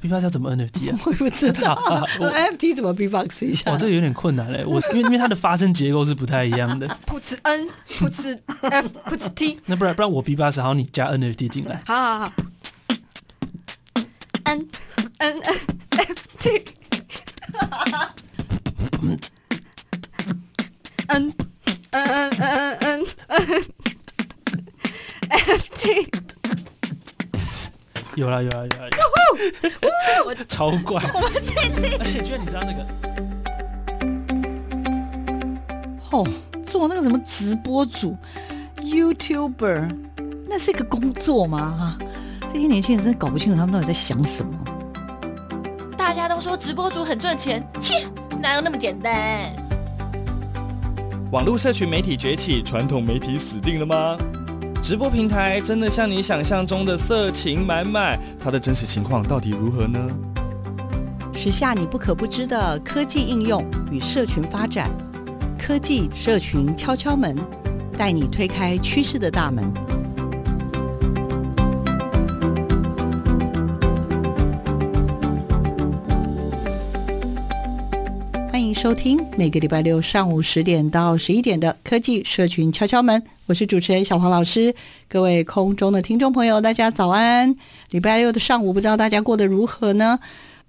[0.00, 0.98] B-box 要怎么 NFT 啊？
[1.04, 1.74] 我不知道，
[2.18, 3.70] NFT 怎么 B-box 一下？
[3.72, 4.64] 哇，这个有点困难嘞。
[4.64, 6.88] 我因为因为它的发声结构是不太一样的。
[7.06, 9.58] 噗呲 N，噗呲 F，噗呲 T。
[9.66, 11.82] 那不然不然我 B-box 好，你加 NFT 进来。
[11.86, 12.32] 好好好。
[14.44, 14.66] N
[15.18, 15.42] N N
[15.90, 16.64] F T。
[21.08, 21.32] N
[21.92, 23.62] N N N N
[25.28, 26.39] F T。
[28.16, 28.88] 有啦有啦有啦
[30.26, 31.02] 有，超怪！
[31.14, 31.96] 我们继续。
[31.98, 32.82] 而且居然你知道那个，
[36.10, 36.26] 哦，
[36.66, 38.16] 做那个什么直播主
[38.78, 39.88] ，YouTuber，
[40.48, 41.74] 那是一个工作吗？
[41.78, 41.96] 哈，
[42.52, 44.52] 这些年轻人真的搞不清楚他们到底在想什么。
[45.96, 48.06] 大家都说直播主很赚钱，切，
[48.40, 49.48] 哪有那么简单？
[51.30, 54.18] 网络社群媒体崛起，传统媒体死定了吗？
[54.90, 58.18] 直播平台真的像你想象中的色情满满？
[58.42, 60.00] 它的真实情况到底如何呢？
[61.32, 64.90] 时下你不可不知的科技应用与社群发展，
[65.56, 67.36] 科技社群敲敲门，
[67.96, 69.62] 带你推开趋势的大门。
[78.80, 83.22] 收听每个礼拜六上午十点到十一点的科技社群敲敲门。
[83.44, 84.74] 我是主持人小黄老师，
[85.06, 87.54] 各位空中的听众朋友，大家早安！
[87.90, 90.18] 礼拜六的上午，不知道大家过得如何呢？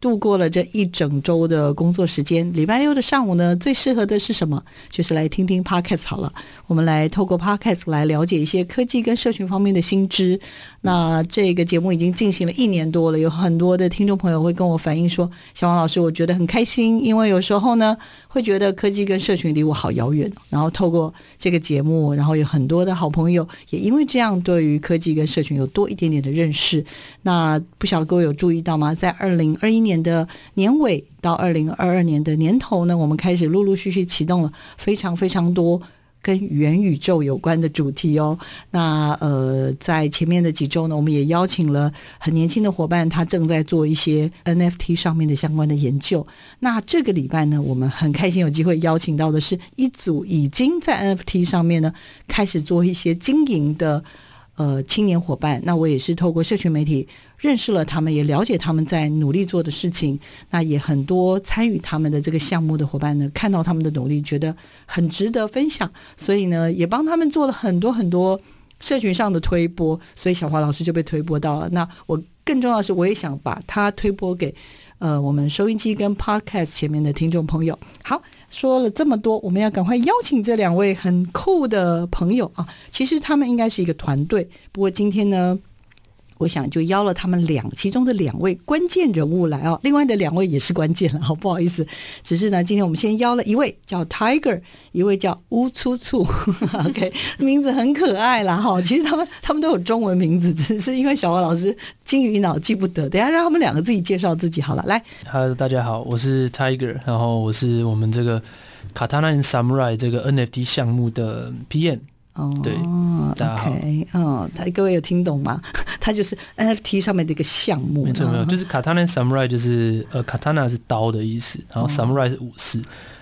[0.02, 4.62] 度过了这一整周的工作时间，礼拜六的上午呢，最适合的是什么？
[4.90, 6.34] 就是来听听 Podcast 好了。
[6.66, 10.40] 我们来透过 Podcast 来了解一些科技跟社群方面的新知。
[10.82, 17.96] 那这个节目已经进行了一年多了，有很多的听众朋友会跟我反映说：“小王老师，我觉得很开心，因为有时候呢，
[18.34, 20.32] 会觉得科技跟社群离我好遥远。
[20.50, 26.84] 然后透过这个节目，然后有很多的好朋友也因为这样，对于科技跟社群有多一点点的认识。
[27.24, 28.94] 那不晓得各位有注意到吗？
[28.96, 35.82] 在二零二一年的年尾到二零二二年的年头呢，我们开始陆陆续续启动了非常非常多。”
[36.22, 38.38] 跟元宇宙有关的主题哦，
[38.70, 46.26] 那呃，在前面的几周呢，我们也邀请了很年轻的伙伴，他正在做一些 NFT 上面的相关的研究。
[46.60, 51.92] 那这个礼拜呢，我们很开心有机会邀请到的是一组已经在 NFT 上面呢
[52.28, 54.04] 开始做一些经营的
[54.56, 55.62] 呃青年伙伴。
[55.66, 57.08] 那我也是透过社群媒体。
[57.42, 60.18] 认识了他们，也了解他们在努力做的事情。
[60.52, 68.40] 那也很多参与他们的这个项目的伙伴呢，看到他们的努力，觉得很值得分享，所以呢，也帮他们做了很多很多
[68.80, 70.00] 社群上的推播。
[70.16, 71.68] 所以小华老师就被推播到了。
[71.72, 74.54] 那我更重要的是，我也想把他推播给
[75.00, 77.78] 呃我们收音机跟 Podcast 前面的听众朋友。
[78.04, 82.68] 好，说了这么多，我们要赶快邀请这两位很酷的朋友啊！
[82.92, 85.58] 其实他们应该是一个团队，不过今天呢。
[86.42, 91.86] 我想就邀了他们两其中的两位关键人物来哦，另外的两位也是关键了，好不好意思？
[92.24, 94.60] 只是呢，今天我们先邀了一位叫 Tiger，
[94.92, 96.26] 一位叫乌粗粗
[96.86, 98.82] ，OK， 名字很可爱啦哈。
[98.82, 104.84] 其实他们他们都有中文名字，只是因为小王老师金鱼脑记不得，等下让他们两个自己介绍自己好了。
[104.88, 105.00] 来
[105.32, 108.42] ，Hello，大家好，我是 Tiger，然后我是我们这个
[108.96, 112.00] Katana Samurai 这个 NFT 项目的 PM。
[112.34, 112.74] 哦，对，
[113.36, 113.72] 大家好。
[113.72, 115.62] Okay, 哦，他各位有听懂吗？
[116.00, 118.06] 他就是 NFT 上面的一个项目。
[118.06, 122.82] 没错，没错，就是 Katana Samurai，就是呃，Katana 是刀的意思，然后 Samurai 是武士。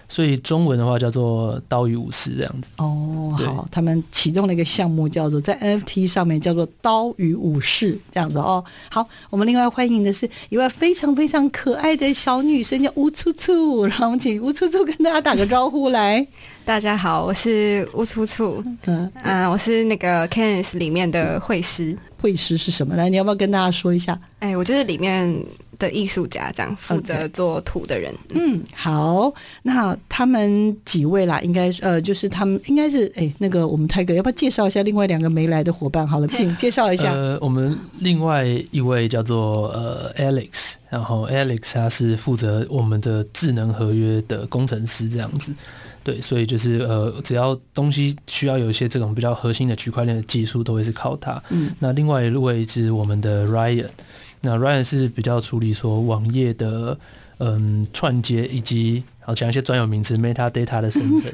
[0.10, 3.30] 哦所以中文的话叫做“刀与武士”这样子哦。
[3.38, 8.64] 好，他们启动了一个项目，叫做在 NFT 上面叫做“刀与武士”这样子哦。
[8.90, 13.86] 好，我们另外欢迎的是一位非常非常可爱的小女生，叫乌粗粗。
[13.86, 16.26] 然后我们请乌粗粗跟大家打个招呼来。
[16.66, 18.64] 大家好，我是乌粗粗。
[18.66, 21.96] 嗯嗯、呃，我是那个 Canvas 里面的绘师。
[22.20, 22.96] 绘师是什么？
[22.96, 24.20] 来，你要不要跟大家说一下？
[24.40, 25.40] 哎，我就是里面。
[25.80, 36.06] 的艺术家这样负责做图的人，嗯，好，那他们几位啦，应该呃，就是他们应该是哎，那个我们泰哥要不要介绍一下另外两个没来的伙伴？
[36.06, 37.14] 好了，请 介绍一下。
[37.14, 45.54] 呃，我们另外一位叫做呃 Alex，然后 Alex 他是负责我们的智能合约的工程师这样子，
[46.04, 51.42] 对，所以就是呃，只要东西需要有一些这种比较核心的区块链的技术，都会是靠他。
[51.50, 53.88] 嗯，那另外一位是我们的 Ryan。
[54.42, 56.98] 那 Ryan 是比较处理说网页的
[57.40, 61.32] 嗯串接以及好讲一些专有名词，metadata 的生成，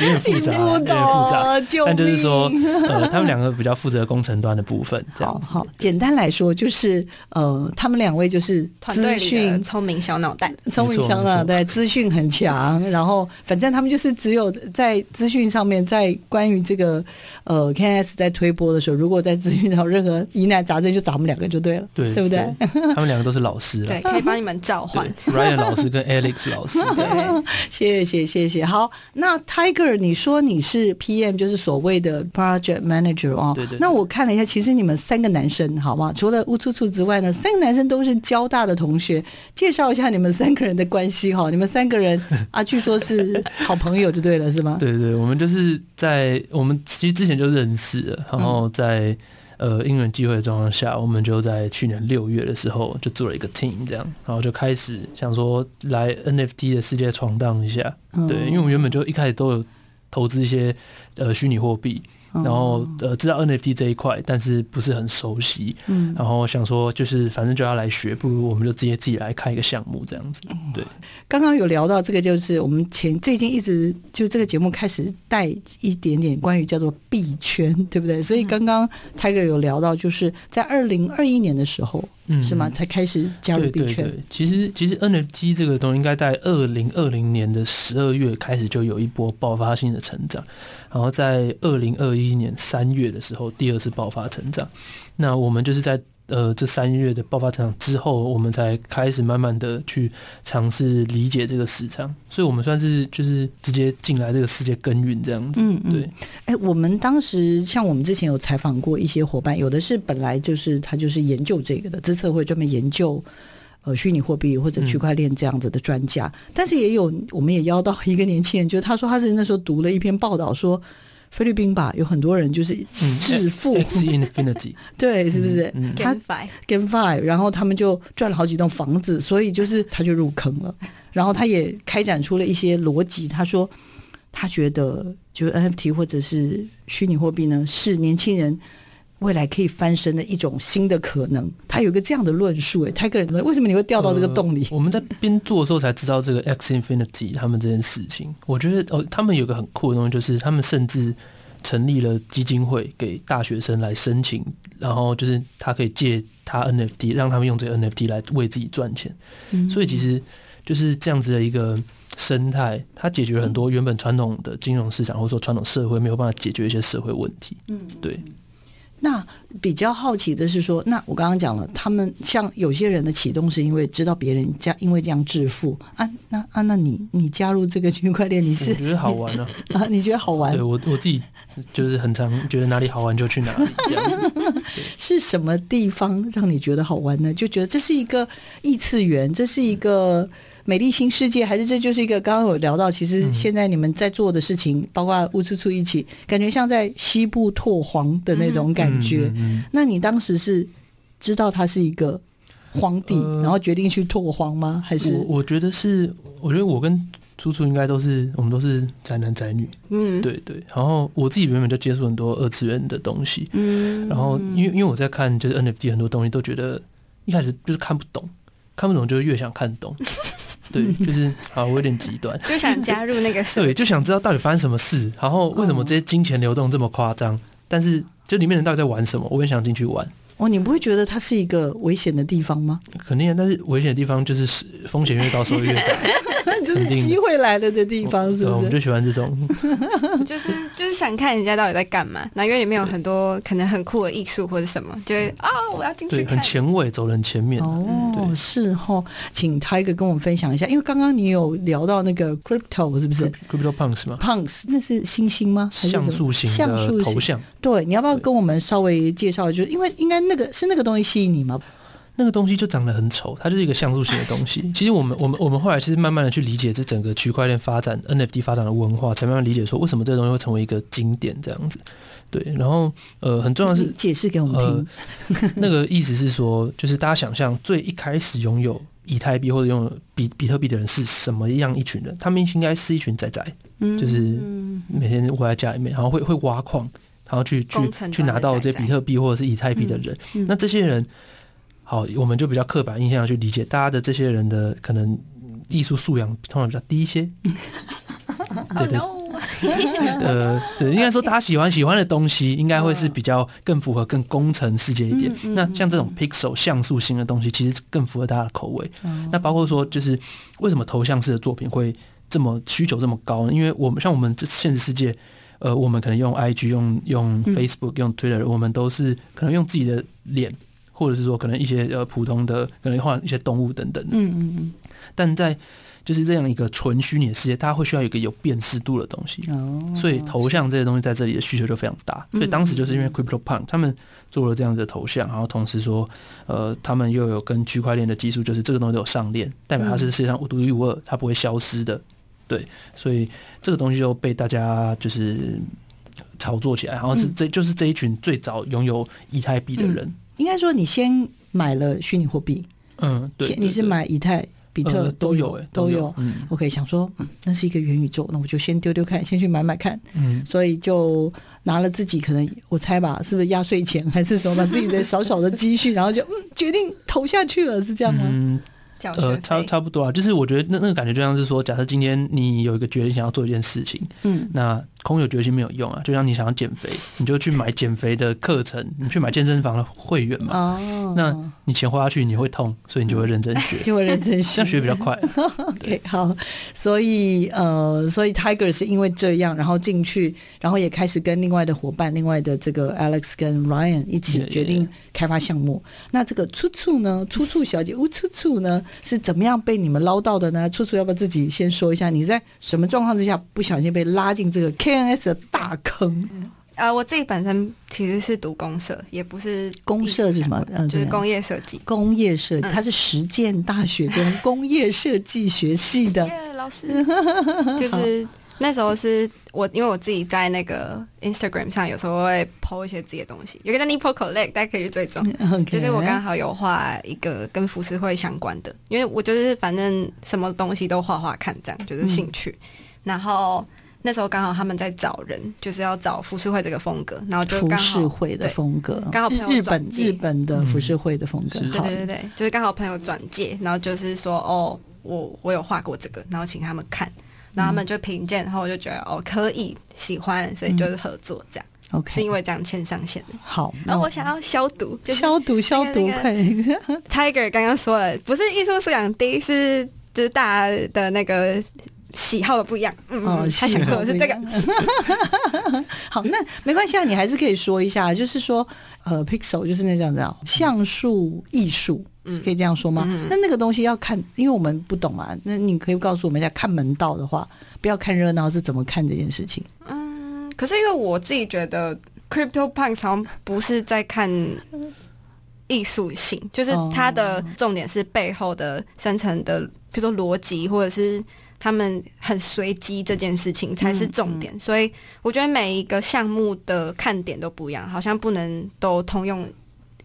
[0.00, 1.60] 点复杂， 有点复杂。
[1.86, 2.50] 但就是说，
[2.88, 5.00] 呃，他们两个比较负责工程端的部分。
[5.14, 12.82] 这样好，好，简单来说就是，呃，他们两位就是团队里聪明小脑袋，聪明小脑袋，资讯很强。
[12.90, 17.04] 然后，反正他们就是只有在资讯上面，在关于这个
[17.44, 22.52] 呃，KNS 在推播的时候，如果在资讯上有任何疑难杂症，就找他们两个就对了，对，对不对？
[22.92, 26.80] 他们两个都是老师，对，可以帮你们召唤 Ryan 老师跟 Alex 老师。
[27.70, 33.52] 谢谢谢谢，好，那 Tiger，你说你是 PM，就是所谓的 Project Manager 哦。
[33.54, 33.78] 对对。
[33.78, 36.12] 那我看了一下，其实你们三个男生，好吗？
[36.14, 39.24] 除了乌粗粗之外呢，三个男生都是交大的同学。
[39.54, 41.50] 介绍一下你们三个人的关系哈。
[41.50, 42.20] 你们三个人
[42.50, 44.76] 啊，据说是好朋友就对了，是吗？
[44.78, 49.10] 对对，我们就是在我们其实之前就认识了，然后在。
[49.10, 49.18] 嗯
[49.64, 57.96] 呃，因缘际会的状况下，我们就在去年六月的时候就做了一个 team，这样，然后就开始想说来 NFT 的世界闯荡一下。
[58.28, 59.64] 对，因为我们原本就一开始都有
[60.10, 60.76] 投资一些
[61.16, 62.02] 呃虚拟货币。
[62.42, 65.76] 然后呃，知道 NFT 这一块，但是不是很熟悉。
[65.86, 70.40] 嗯，然后想说，就是反正就要来学，不如我们就直接自己来开一个项目这样子。
[70.72, 70.84] 对，
[71.28, 75.46] 刚刚有聊到这个，就是我们前最近一直就这个节目开始带
[75.80, 78.22] 一点点关于叫做币圈，对不对？
[78.22, 82.02] 所以刚刚 Tiger 有聊到，就是在二零二一年的时候。
[82.26, 82.70] 嗯，是吗？
[82.70, 84.04] 才开始加入币圈。
[84.04, 90.42] 对对对，其实其实 NFT 这个东西应该在二零二零年的十二月开始就有一波爆发性的成长，
[90.90, 94.68] 然后在二零二一年三月的时候第二次爆发成长。
[95.16, 96.00] 那我们就是在。
[96.26, 100.10] 呃，这三月的爆发成长之后，我们才开始慢慢的去
[100.42, 105.60] 尝试理解这个市场，所以我们算是就是直接进来这个世界耕耘这样子。
[105.60, 106.02] 嗯，对。
[106.46, 113.22] 哎、欸，我们当时像我们之前有采访过一些伙伴，有的是本来就是他就是研究这个的，资策会专门研究
[113.82, 120.80] 呃虚拟货币或者区块链这样子的专家，嗯、但是也有我们也邀到一个年轻人，就是他说他是那时候读了一篇报道说。
[121.34, 122.78] 菲律宾吧，有很多人就是
[123.18, 125.64] 致富、嗯、，Axie Infinity，对，是不是？
[125.74, 130.72] 嗯嗯、他 GameFi GameFi，然后他们就赚了好几栋房子，所以就是他就入坑了。
[131.10, 133.68] 然后他也开展出了一些逻辑，他说
[134.30, 138.56] 他觉得就是 NFT 或者是虚拟货币呢，是年轻人。
[139.24, 142.82] 未来可以翻身的一种新的可能，他有一个这样的论述。
[142.82, 144.62] 哎，他个人为什么你会掉到这个洞里？
[144.64, 148.34] 呃、我们在边做的时候才知道这个 Axie Infinity 他们这件事情。
[148.46, 151.14] 我觉得哦，他们有个很酷的东西，就是他们甚至
[151.62, 154.44] 成立了基金会，给大学生来申请，
[154.78, 159.14] 然后就是他可以借他 NFT，让他们用这个 NFT 来为自己赚钱。
[159.52, 160.22] 嗯、所以其实
[160.66, 161.82] 就是这样子的一个
[162.18, 167.56] 生态，它解决了很多原本传统的金融市场或者说传统社会没有办法解决一些社会问题。
[167.68, 168.20] 嗯，对。
[169.04, 169.22] 那
[169.60, 179.46] 比较好奇的是说，那我刚刚讲了，他们像有些人的启动是因为知道别人家，因为这样致富啊，那啊，那你你加入这个区块链，你是觉得好玩啊，
[179.76, 180.50] 啊，你觉得好玩？
[180.52, 181.22] 对我我自己
[181.74, 184.62] 就是很常觉得哪里好玩就去哪里这样子。
[184.96, 187.34] 是什么地方让你觉得好玩呢？
[187.34, 188.26] 就觉得这是一个
[188.62, 190.26] 异次元，这是一个。
[190.66, 199.32] 美丽新世界，还是这就是一个刚刚有聊到，其实现在你们在做的事情，嗯、包括乌粗粗一起，感觉像在西部拓荒的那种感觉。
[199.72, 200.66] 那你当时是
[201.20, 202.18] 知道它是一个
[202.72, 204.82] 荒地，呃、然后决定去拓荒吗？
[204.86, 206.98] 还是我，我觉得是，我觉得我跟
[207.36, 209.68] 粗粗应该都是，我们都是宅男宅女。
[209.90, 210.56] 嗯，对对。
[210.74, 213.46] 然后我自己原本就接触很多二次元的东西。
[213.52, 214.08] 嗯。
[214.08, 216.80] 然后因为因为我在看就是 NFT 很多东西，都觉得
[217.26, 218.26] 一开始就是看不懂，
[218.76, 219.94] 看不懂就越想看懂。
[220.72, 227.38] 对，就是啊，我有点极端，就想加入那个社， 对，就想知道到底发生什么事，然后为什么这些金钱流动这么夸张？
[227.68, 229.26] 但是就里面人到底在玩什么？
[229.30, 230.06] 我也想进去玩。
[230.44, 232.80] 哦，你不会觉得它是一个危险的地方吗？
[233.06, 235.82] 肯定，但是危险的地方就是风险越高，收益越大。
[236.64, 238.56] 就是机会来了的地方，是不是？
[238.56, 239.36] 我们就喜欢这种
[240.24, 242.26] 就是就是想看人家到底在干嘛。
[242.34, 246.24] 那因为里面有很多可能很酷的艺术或者什么，就会啊、哦，我要进去看。
[246.24, 247.62] 对，很前卫，走得很前面。
[247.62, 255.68] 哦，对是哦，请 Tiger 跟我们分享一下，因为刚刚你有聊到那个 Crypto 是不是？Crypto Punks 吗？Punks 那是星星吗？
[255.72, 257.40] 像素型的头像。
[257.60, 259.50] 对，你要不要跟我们稍微介绍？
[259.50, 261.60] 就是因为应该那个是那个东西吸引你吗？
[262.16, 264.62] 那个东西就长得很丑，它就是一个像素型的东西。
[264.72, 271.80] 其实我们我们我们后来其实慢慢的去理解这整个区块链发展、NFT 发展的文化，才慢慢理解说为什么这个东西会成为一个经典这样子。
[272.30, 275.40] 对，然后呃，很重要的是解释给我们听。
[275.42, 282.16] 呃， 那个意思是说，就是大家想象最一开始拥有以太币或者拥有比比特币的人是什么样一群人？
[282.20, 283.44] 他们应该是一群仔仔，
[283.98, 284.18] 就是
[284.88, 286.88] 每天窝在家里面，然后会会挖矿，
[287.28, 287.78] 然后去去
[288.10, 290.16] 去拿到这比特币或者是以太币的人。
[290.34, 291.04] 嗯嗯、那这些人。
[291.86, 295.18] 好，我们就比较刻板印象去理解大家的这些人的可能
[295.68, 297.28] 艺术素养通常比较低一些。
[298.78, 298.98] 对对，
[300.24, 305.30] 呃，对，应该说大家喜欢喜欢的东西，应该会是比较更符合更工程世界一点。
[305.54, 308.90] 那像这种 pixel 像素型的东西，其实更符合大家的口味。
[309.30, 310.18] 那包括说，就是
[310.60, 311.94] 为什么头像式的作品会
[312.30, 313.52] 这么需求这么高呢？
[313.52, 315.14] 因为我们像我们这现实世界，
[315.64, 320.54] 呃，我们可能用 IG、用用 Facebook、用 Twitter，我们都是可能用自己的脸，
[320.92, 324.04] 或者是说可能一些呃普通的，可能画一些动物等等。
[324.10, 324.72] 嗯嗯嗯。
[325.14, 325.56] 但在
[326.04, 329.42] 就是这样一个纯虚拟的世界，它会需要一个有辨识度的东西。
[329.50, 329.80] 哦。
[329.96, 332.26] 所以头像这些东西在这里的需求就非常大。
[332.32, 333.96] 所以当时就是因为 CryptoPunk 他们
[334.30, 336.06] 做了这样子的头像，然后同时说，
[336.44, 341.98] 呃，他们又有跟区块链的技术，就是这个东西都有上链，代表它是世界上独一无二，它不会消失的。
[342.58, 343.28] 对，所以
[343.60, 345.58] 这个东西就被大家就是
[346.38, 350.12] 炒作起来，然后是这就是这一群最早拥有以太币的人。
[350.36, 352.64] 应该说，你先买了虚拟货币，
[352.98, 356.12] 嗯，对，你是买以太、比特都有，哎，都有。
[356.16, 359.98] 嗯，OK，想说，嗯，那是一个元宇宙，那我就先丢丢看，先去买买看。
[360.14, 361.32] 嗯，所以就
[361.62, 368.60] 拿了自己可能我猜吧，是不是压岁钱还是什么，把自己的小小的积蓄，然后就嗯决定投下去了，是这样吗？
[369.12, 385.14] 呃，差差不多啊，就是我觉得那那个感觉就像是说，假设今天你有一个决定想要做一件事情，嗯，那空有决心没有用啊，就像你想要减肥，你就去买减肥的课程，你去买健身房的会员嘛，哦，那你钱花下去你会痛，所以你就会认真学， 就会认真学，这样学比较快。
[385.68, 386.34] OK，好，
[386.72, 395.82] 所以呃，所以 Tiger 是因为这样，然后进去，然后也开始跟另外的伙伴，另外的这个 Alex 跟 Ryan 一起决定开发项目。
[395.84, 396.08] Yeah, yeah.
[396.12, 398.82] 那这个粗粗呢，粗粗小姐，乌粗粗呢？
[399.02, 400.70] 是怎么样被你们捞到的呢？
[400.70, 402.08] 处处要不要自己先说一下？
[402.08, 406.28] 你在什么状况之下不小心被拉进这个 KNS 的大坑？
[406.76, 410.64] 呃，我自己本身其实是读公社，也不是公社是什么？
[410.72, 411.80] 嗯，就是工业设计。
[411.84, 416.26] 工业设计，它是实践大学跟工业设计学系的。
[416.26, 416.88] 耶，老师，
[417.78, 418.26] 就是。
[418.56, 425.20] 那时候是我，因为我自己在那个 Instagram 上有时候会 po 一些自己的东西，有个叫 Nipple Collect，大家可以去追踪。
[425.24, 425.64] Okay.
[425.64, 432.56] 就是我刚好有画一个跟浮世绘相关的，因为我就是反正什么东西都画画看，这样就是兴趣。
[432.60, 432.66] 嗯、
[433.02, 433.66] 然后
[434.06, 447.10] 那时候刚好他们在找人，就是要找浮世绘这个风格，然后就刚好浮世绘的风格，刚好朋友日本日本的浮世绘的风格，嗯、对对对对，就是刚好朋友转介，然后就是说哦，我我有画过这个，然后请他们看。
[447.56, 451.66] 然后他们就评鉴，然后我就觉得哦可以喜欢，所以就是合作这样。
[451.92, 453.34] OK，是因为这样签上线的。
[453.40, 456.10] 好，然后我想要消毒，就消毒消毒。
[457.08, 461.62] Tiger 刚刚说了，不是艺术素养低，是就是大家的那个
[462.14, 462.94] 喜好的不一样。
[463.08, 464.34] 嗯，他想说的是这个。
[466.10, 468.66] 好，那没关系啊，你还是可以说一下，就是说
[469.02, 472.04] 呃，Pixel 就是那这样子，像素艺术。
[472.42, 473.04] 可以这样说吗？
[473.06, 475.36] 嗯、那那个东西要看，因为我们不懂嘛。
[475.42, 477.46] 那你可以告诉我们一下，看门道的话，
[477.82, 479.62] 不要看热闹，是怎么看这件事情？
[479.86, 481.94] 嗯，可是因为我自己觉得
[482.30, 484.26] ，CryptoPunk 好像不是在看
[485.66, 489.60] 艺术性，就是它的重点是背后的生成的，
[489.92, 491.22] 比如说逻辑，或者是
[491.64, 494.52] 他们很随机这件事情才是重点。
[494.52, 494.92] 嗯嗯、所以
[495.22, 499.50] 我觉得每一个项目的看点都不一样，好像不能都通用。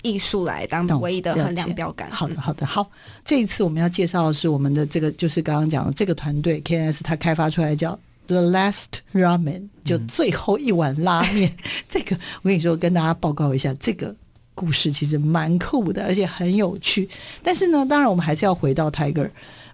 [0.01, 2.09] 艺术来当唯一的衡量标杆。
[2.09, 2.89] 好的，好的，好。
[3.25, 11.49] 这一次我们要介绍的是我们的这个，就是刚刚讲的这个团队 KNS，他开发出来叫 The Last Ramen，就最后一碗拉面。
[11.49, 14.15] 嗯、 这个我跟你说，跟大家报告一下，这个
[14.55, 17.09] 故事其实蛮酷的，而且很有趣。
[17.43, 19.29] 但是呢，当然我们还是要回到 Tiger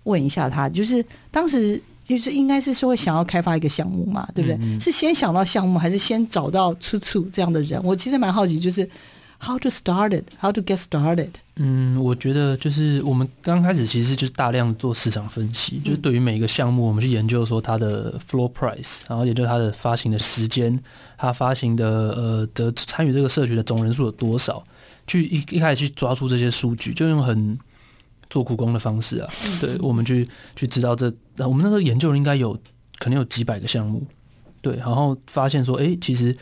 [0.06, 4.56] 问一下他，就是当时就是应该是说想要开发一个项目嘛，对不对？
[4.58, 7.80] 嗯嗯是先想到项目，还是先找到出处这样的人？
[7.84, 8.90] 我其实蛮好奇，就是。
[9.38, 10.24] How to start it?
[10.40, 11.28] How to get started?
[11.58, 20.80] 嗯，我觉得就是我们刚开始其实就是大量做市场分析，嗯、就是对于每一个项目，我们去研究说它的 floor price，然后也就是它的发行的时间，
[21.18, 24.64] 它发行的呃的参与这个社群的总人数有多少，
[25.06, 27.60] 去一一开始去抓出这些数据，就用很
[28.36, 30.28] 做苦工的方式啊，嗯、对，我们去
[30.58, 32.52] 去知道这，我们那时候研究应该有
[33.00, 34.04] 可能有几百个项目，
[34.62, 36.36] 对，然后发现说，哎、欸，其实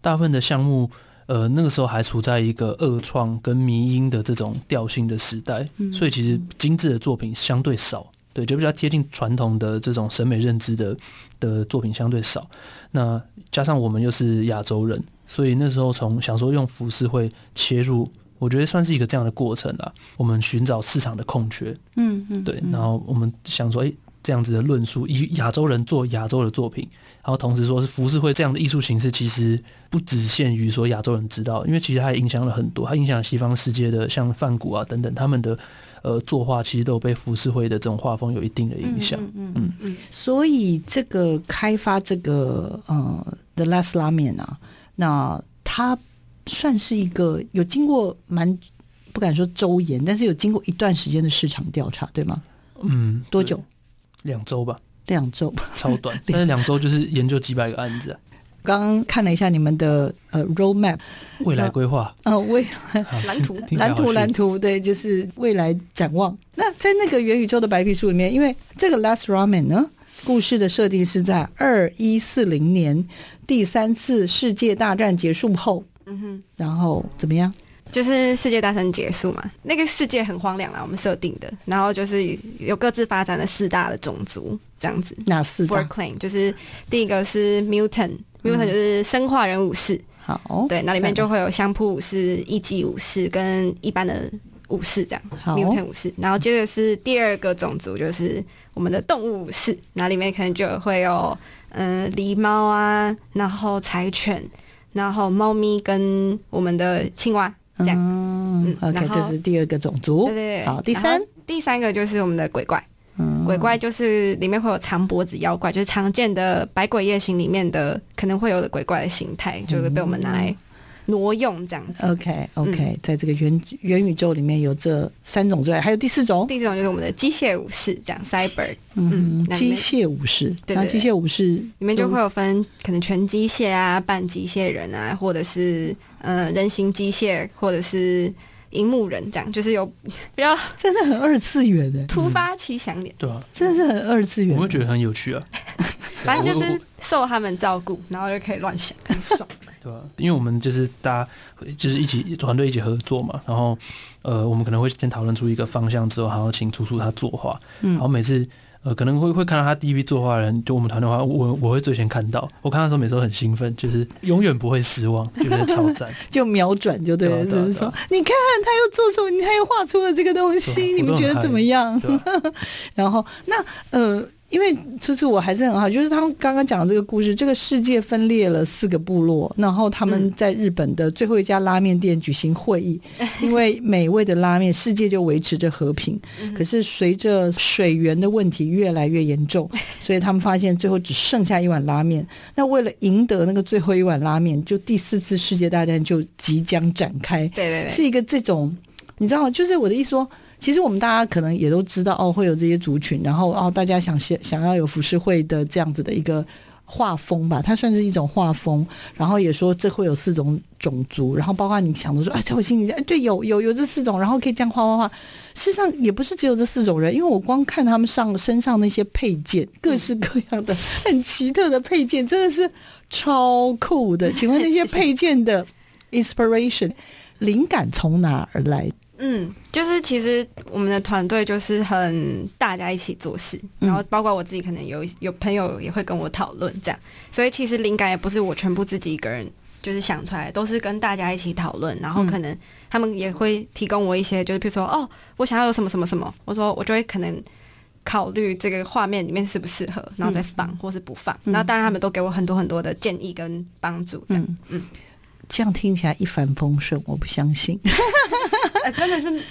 [0.00, 0.88] 大部分的项目。
[1.26, 10.94] 呃，那个时候还处在一个恶创跟迷因的这种调性的时代，所以其实精致的作品相对少，对，就比较贴近传统的这种审美认知的
[11.38, 12.46] 的作品相对少。
[12.90, 18.10] 那加上我们又是亚洲人，所以那时候从想说用服饰会切入，
[18.42, 19.92] 我觉得算是一个这样的过程啦。
[20.16, 23.92] 我们寻找市场的空缺，嗯嗯，对，然后我们想说，哎。
[24.24, 26.88] 这样子的论述，以亚洲人做亚洲的作品，
[27.24, 29.58] 然后同时说是浮世绘这样的艺术形式，其实
[29.90, 35.58] 不只限于说亚洲人知道，因为其实它也影响了很多，它影响西方世界的像梵谷啊等等他们的
[36.02, 39.18] 呃作画，其实都有被浮世绘的这种画风有一定的影响。
[39.20, 39.96] 嗯嗯嗯，嗯。
[40.12, 44.56] 所以这个开发这个呃 The Last Ramen 啊，
[44.94, 45.98] 那它
[46.46, 48.58] 算是一个有经过蛮
[49.12, 52.42] 不敢说周延，但是有经过一段时间的市场调查，对吗？
[52.80, 53.62] 嗯，多久？
[54.22, 54.76] 两周吧。
[55.06, 56.18] 两周，超短。
[56.26, 58.20] 但是两周就是研究几百个案子啊。
[58.62, 60.96] 刚刚看了一下你们的呃 roadmap
[61.40, 66.36] 未来规划，呃未来 蓝图 蓝图蓝图，对，就是未来展望。
[66.54, 69.90] 那在那个元宇宙的白皮书里面，因为这个 Last Ramen 呢，
[70.24, 73.04] 故事的设定是在二一四零年
[73.48, 75.82] 第三次世界大战结束后，
[76.12, 77.52] 嗯哼，然后怎么样？
[77.90, 85.16] 就是世界大战结束嘛，那个世界很荒凉啊，我们设定的，然后就是有各自发展的四大的种族这样子。
[85.26, 86.54] 哪四大 Four Clan 就是
[86.88, 88.12] 第一个是 Mutant。
[88.42, 94.28] Mutant 就是生化人武士，好，对，那里面就会有相扑武士、一级武士跟一般的
[94.66, 95.22] 武士这样。
[95.40, 98.42] 好，Mutant 武士，然后接着是第二个种族，就是
[98.74, 101.38] 我们的动物武士，那里面可能就会有
[101.68, 104.42] 嗯狸猫啊，然后柴犬，
[104.92, 107.96] 然后猫咪跟我们的青蛙这样。
[107.98, 110.26] 嗯，OK，这是第二个种族。
[110.26, 112.82] 对对对，好，第三，第三个就是我们的鬼怪。
[113.44, 120.54] 鬼怪就是里面会有长脖子妖怪，就是常见的《百鬼夜行》里面的可能会有的鬼怪的形态，就是被我们拿来
[121.06, 122.06] 挪用这样子。
[122.06, 128.74] OK OK，嗯，在这个元元宇宙里面有这三种之外，还有第四种，第四种就是我们的机械武士，这样 Cyber。
[128.94, 138.32] 嗯，机械武士，对，机械武士里面就会有分可能全机械啊、半机械人啊，或者是呃人形机械，或者是。
[138.72, 139.84] 荧幕人这样，就是有
[140.34, 145.44] 比较真的很二次元的突发奇想点，对啊，真的是很二次元，我会觉得很有趣啊。
[146.24, 149.46] 反正就是受他们照顾，然后就可以乱想，很爽。
[149.82, 151.28] 对啊，因为我们就是大家
[151.76, 153.76] 就是一起团队一起合作嘛，然后
[154.22, 158.48] 呃，我们可能会先讨论出一个方向之后，然后请楚楚他作画，嗯然后每次。
[158.84, 162.50] 呃，可能会会看到他第一批作画的人，就我们团队的话，我我会最先看到。
[162.62, 167.44] 我看到的时候，每次都很兴奋，就是永远不会失望，觉得超赞， 就秒转就对了。
[167.46, 172.02] 就是说，你看他又做什么，你他又画出了这个东西，你们觉得怎么样？
[172.96, 174.20] 然后那呃。
[174.52, 186.20] 因为初初我还是很好，就是他们刚刚讲的这个故事，这个世界分裂了四个部落，然后他们在日本的最后一家拉面店举行会议， 嗯、因为美味的拉面，世界就维持着和平。
[186.42, 189.66] 嗯、可是随着水源的问题越来越严重，
[190.02, 192.24] 所以他们发现最后只剩下一碗拉面。
[192.54, 197.48] 那为了赢得那个最后一碗拉面，就第四次世界大战就即将展开。
[197.54, 198.76] 对对对，是一个这种，
[199.16, 199.50] 你知道？
[199.50, 200.28] 就是我的意思说。
[200.62, 206.46] 其实我们大家可能也都知道哦，会有这些族群，然后哦，大家想想想要有浮世绘的这样子的一个
[206.84, 208.86] 画风吧，它算是一种画风。
[209.16, 215.08] 然后也说这会有四种种族，然后包括你想的说，哎，在我心里，哎，对，有有有这四种，然后可以这样画画画。
[215.54, 220.72] 事实上也不是只有这四种人，因为我光看他们上身上那些配件，各式各样的
[221.04, 222.70] 很奇特的配件，真的是
[223.10, 224.30] 超酷的。
[224.30, 225.66] 请问那些配件的
[226.12, 226.92] inspiration
[227.40, 228.88] 灵感从哪儿来？
[229.24, 236.98] 嗯，就是其实我们的团队就是很大家一起做事，然后包括我自己，可能有有朋友也会跟我讨论这样，
[237.30, 239.48] 所以其实灵感也不是我全部自己一个人
[239.80, 242.58] 就是想出来，都是跟大家一起讨论，然后可能
[242.90, 247.40] 他们也会提供我一些，就是比如说哦，我想要有什么什么什么，我说我就会可能
[248.02, 254.82] 考虑这个画面里面适不适合，然后再放或是不放，那当然他们都给我很多很多的建议跟帮助，这样，嗯，
[255.52, 257.78] 这样听起来一帆风顺，我不相信。
[258.84, 259.44] 欸、 真的是